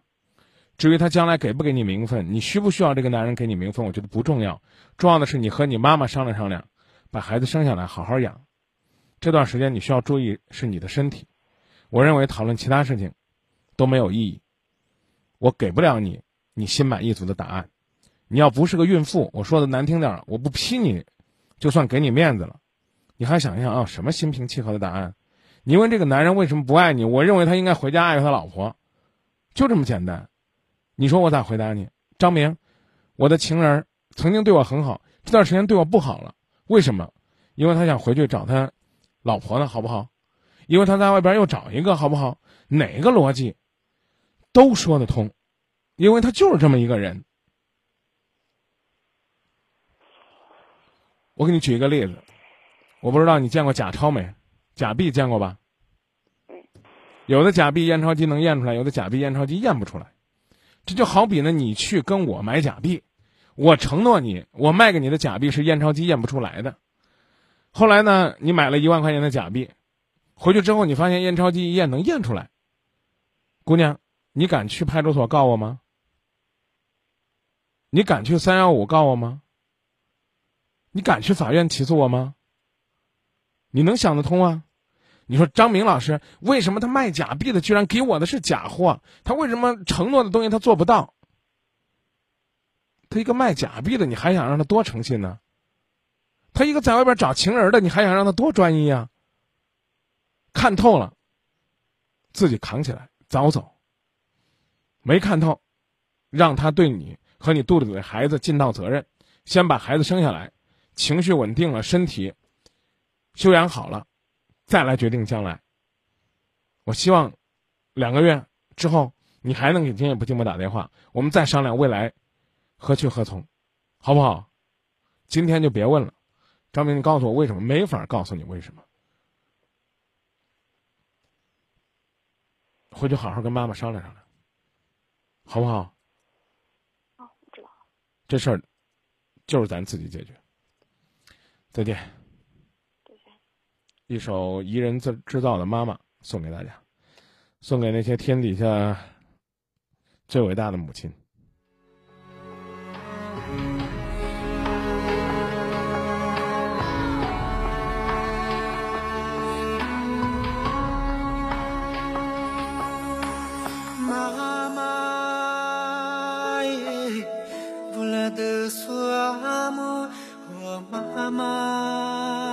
[0.75, 4.63] 至于他将来给不给你名分，你需不需要这个男人给你名分，我觉得不重要，
[4.97, 6.65] 重要的是你和你妈妈商量商量，
[7.11, 8.43] 把孩子生下来好好养。
[9.19, 11.27] 这段时间你需要注意是你的身体。
[11.91, 13.13] 我认为讨论其他事情
[13.75, 14.41] 都没有意义，
[15.37, 16.23] 我给不了你
[16.55, 17.69] 你心满意足的答案。
[18.27, 21.05] 你要不是个孕妇，我说的难听点儿，我不批你，
[21.59, 22.57] 就算给你面子了。
[23.17, 25.13] 你还想一想啊，什么心平气和的答案？
[25.63, 27.05] 你问这个男人为什么不爱你？
[27.05, 28.75] 我认为他应该回家爱他老婆，
[29.53, 30.29] 就这么简单。
[30.95, 31.89] 你说我咋回答你？
[32.17, 32.57] 张明，
[33.15, 36.33] 我的情人曾经对我很好，这段时间对我不好了，
[36.67, 37.13] 为什么？
[37.55, 38.71] 因为他想回去找他
[39.21, 40.07] 老婆呢，好不好？
[40.65, 42.39] 因为他在外边又找一个，好不好？
[42.67, 43.55] 哪个逻辑
[44.51, 45.31] 都说得通，
[45.95, 47.23] 因为他就是这么一个人。
[51.35, 52.15] 我给你举一个例子，
[53.01, 54.33] 我不知道你见过假钞没？
[54.75, 55.57] 假币见过吧？
[57.25, 60.13] 有的假币验钞机能验出来，有的假币验钞机验不出来。
[60.85, 63.03] 这就好比呢，你去跟我买假币，
[63.55, 66.75] 我承诺你，我卖给你的假币是验钞机验不出来的。
[67.71, 69.69] 后来呢，你买了一万块钱的假币，
[70.33, 72.49] 回去之后你发现验钞机一验能验出来。
[73.63, 73.99] 姑娘，
[74.33, 75.79] 你敢去派出所告我吗？
[77.89, 79.42] 你敢去三幺五告我吗？
[80.93, 82.35] 你敢去法院起诉我吗？
[83.71, 84.63] 你能想得通啊？
[85.25, 89.01] 你说张明老师为什么他卖假币的居然给我的是假货？
[89.23, 91.15] 他为什么承诺的东西他做不到？
[93.09, 95.39] 他一个卖假币的，你还想让他多诚信呢？
[96.53, 99.09] 他一个在外边找情人的，你还想让他多专一啊？
[100.53, 101.13] 看透了，
[102.31, 103.71] 自己扛起来早走。
[105.01, 105.61] 没看透，
[106.29, 109.07] 让他对你和你肚子里的孩子尽到责任，
[109.45, 110.51] 先把孩子生下来。
[110.95, 112.33] 情绪稳定了，身体
[113.35, 114.07] 修养好了，
[114.65, 115.61] 再来决定将来。
[116.83, 117.33] 我希望
[117.93, 122.13] 两个月之后，你还能给今夜不寂寞打电话，我们再商量未来
[122.77, 123.47] 何去何从，
[123.97, 124.49] 好不好？
[125.27, 126.13] 今天就别问了，
[126.71, 127.61] 张明，你告诉我为什么？
[127.61, 128.83] 没法告诉你为什么。
[132.91, 134.23] 回去好好跟妈妈商量商量，
[135.45, 135.95] 好不好？
[137.15, 137.69] 好，知道。
[138.27, 138.61] 这事儿
[139.47, 140.39] 就是咱自己解决。
[141.73, 141.97] 再见。
[143.03, 143.33] 再见。
[144.05, 146.79] 一首宜人自制造的《妈妈》送给大家，
[147.61, 148.95] 送给那些天底下
[150.27, 151.11] 最伟大的母亲。
[171.31, 172.52] 妈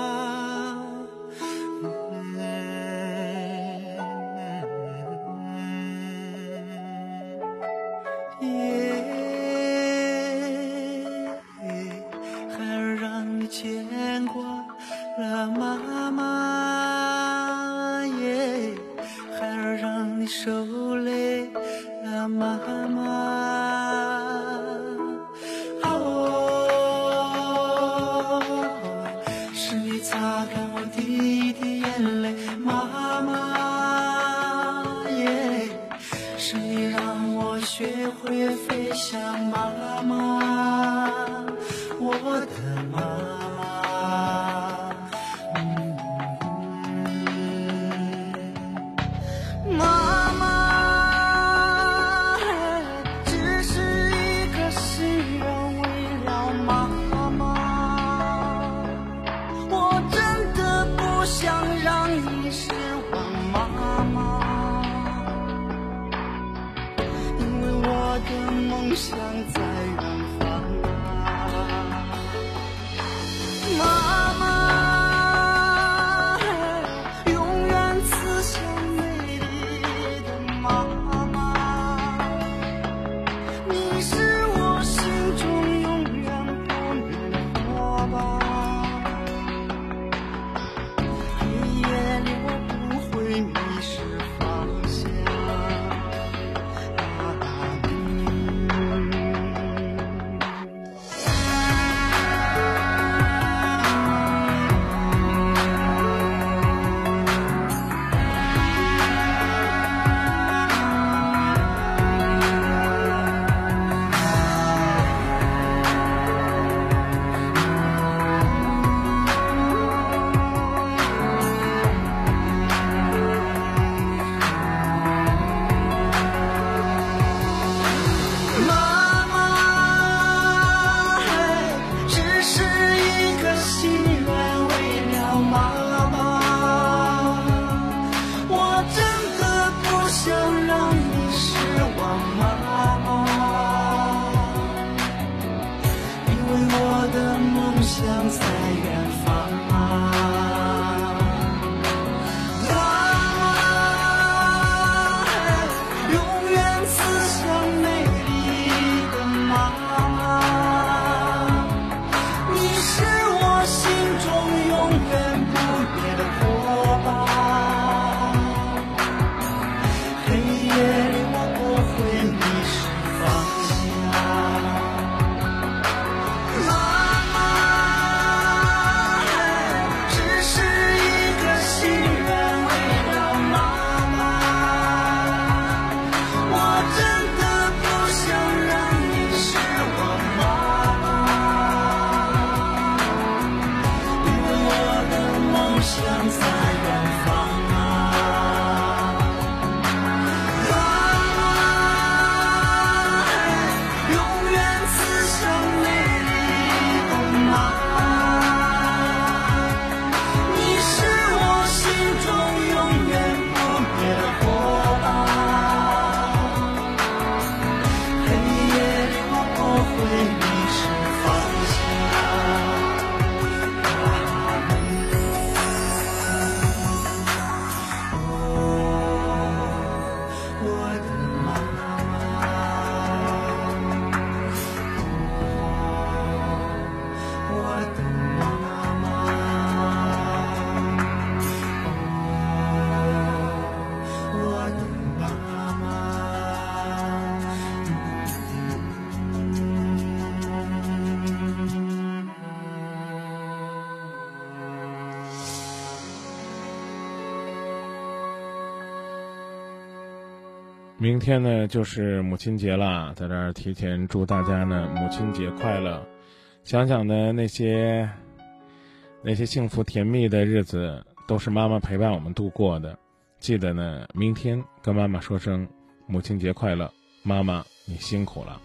[261.21, 266.03] 天呢就是母亲节啦，在这儿提前祝大家呢母亲节快乐。
[266.65, 268.09] 想想呢那些
[269.23, 272.99] 那些幸福甜蜜的日子，都是妈妈陪伴我们度过的。
[273.39, 275.69] 记得呢，明天跟妈妈说声
[276.07, 276.91] 母亲节快乐，
[277.23, 278.61] 妈妈你辛苦了。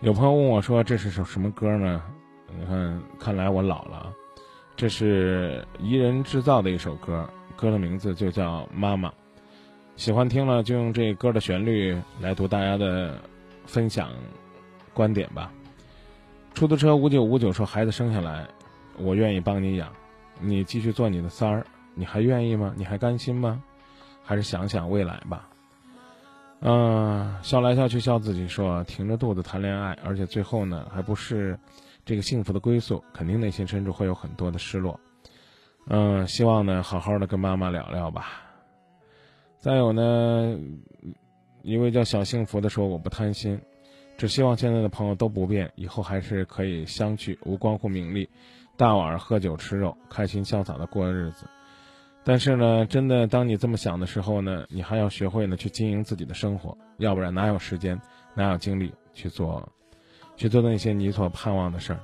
[0.00, 2.02] 有朋友问我说这是首什么歌呢？
[2.58, 4.10] 你看，看来我老了。
[4.74, 9.08] 这是宜人制造的一首歌，歌的名字就叫《妈妈》。
[9.98, 13.20] 喜欢听了就用这歌的旋律来读大家的
[13.66, 14.10] 分享
[14.94, 15.50] 观点吧。
[16.54, 18.46] 出租车五九五九说：“孩子生下来，
[18.96, 19.92] 我愿意帮你养，
[20.40, 22.72] 你继续做你的三儿，你还愿意吗？
[22.76, 23.60] 你还甘心吗？
[24.22, 25.48] 还是想想未来吧。”
[26.62, 31.58] 嗯，笑来笑去笑自己说：“挺着肚子谈恋爱，而且最后呢还不是
[32.04, 34.98] 这个幸福的归宿，肯定内心深处会有很多的失落。”
[35.90, 38.42] 嗯，希望呢好好的跟妈妈聊聊吧。
[39.60, 40.56] 再有呢，
[41.62, 43.60] 一位叫小幸福的说：“我不贪心，
[44.16, 48.28] 只希望现在的朋友都不变，以后还是可以相聚，无关乎名利，
[48.76, 51.44] 大碗喝酒吃肉，开心潇洒的过日子。
[52.22, 58.00] 但是呢，真的当你这么想的时候呢，你还要学会呢去经营自己的生活，要不然哪有时间，
[58.34, 59.68] 哪有精力去做，
[60.36, 62.00] 去做那些你所盼望的事儿。”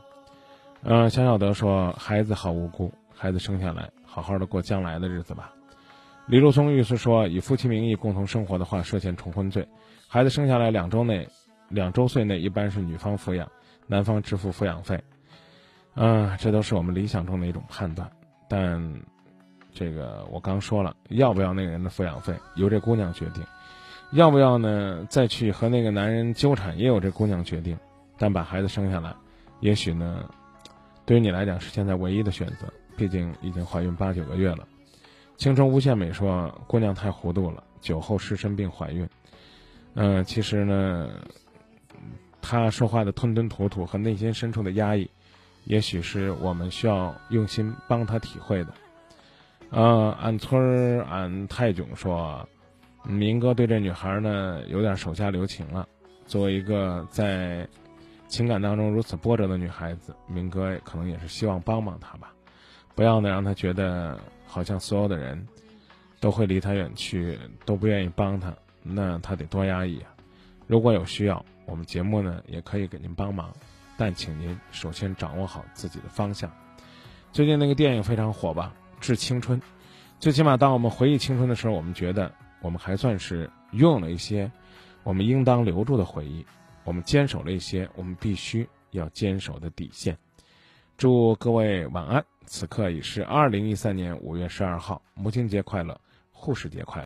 [0.82, 5.55] 嗯，小小德说：“孩子好无辜，孩子生下来，好好的过将来的日子吧。”
[6.27, 9.68] 李路松律师说，以夫妻名义共同生活的话，涉嫌重婚罪。
[10.09, 11.29] 孩子生下来两周内，
[11.68, 13.47] 两周岁内一般是女方抚养，
[13.87, 14.99] 男方支付抚养费。
[15.97, 18.11] 嗯、这都是我们理想中的一种判断，
[18.49, 19.03] 但
[19.72, 23.45] 这个我刚说了，要不要那个人的抚养费，由这姑娘决定；
[24.12, 27.79] 要不要呢，再去和那个男人纠缠，也由这姑娘决定。
[28.16, 29.14] 但把孩子生下来，
[29.61, 30.25] 也许呢，
[31.05, 34.66] 对于你来讲是现在唯一的选择，毕竟已经怀孕八九个月了。
[35.37, 39.09] 青春无限美说，姑娘太糊涂了，酒后失身并怀孕。
[39.95, 41.11] 嗯、其实呢，
[42.41, 45.09] 她说话的吞吞吐吐和内心深处的压抑，
[45.64, 48.74] 也许是我们需要用心帮她体会的。
[49.70, 52.49] 呃，俺村俺泰囧说，
[53.05, 55.87] 明哥对这女孩呢有点手下留情了。
[56.26, 57.68] 作为一个在
[58.28, 62.32] 情感当中如此波折的女孩子，明哥可能也是希望帮帮她吧，
[62.95, 64.18] 不要呢让她觉得
[64.55, 65.48] 好像所有的人
[66.20, 70.14] 都会离他远去，都不愿意帮他，那他得多压抑啊！
[70.68, 73.52] 如果有需要，我们节目呢也可以给您帮忙，
[73.98, 76.48] 但请您首先掌握好自己的方向。
[77.32, 79.61] 最近那个电影非常火吧，《致青春》，
[80.20, 84.48] 最起码当我们回忆青春的时候，我们觉得我们还算是拥有了一些
[85.02, 86.46] 我们应当留住的回忆。
[86.84, 90.16] 我们坚守了一些我们必须要坚守的底线。
[90.97, 92.24] 祝各位晚安。
[92.47, 95.99] 此刻已是二零一三年五月十二号，母亲节快乐，
[96.30, 97.03] 护士节快乐。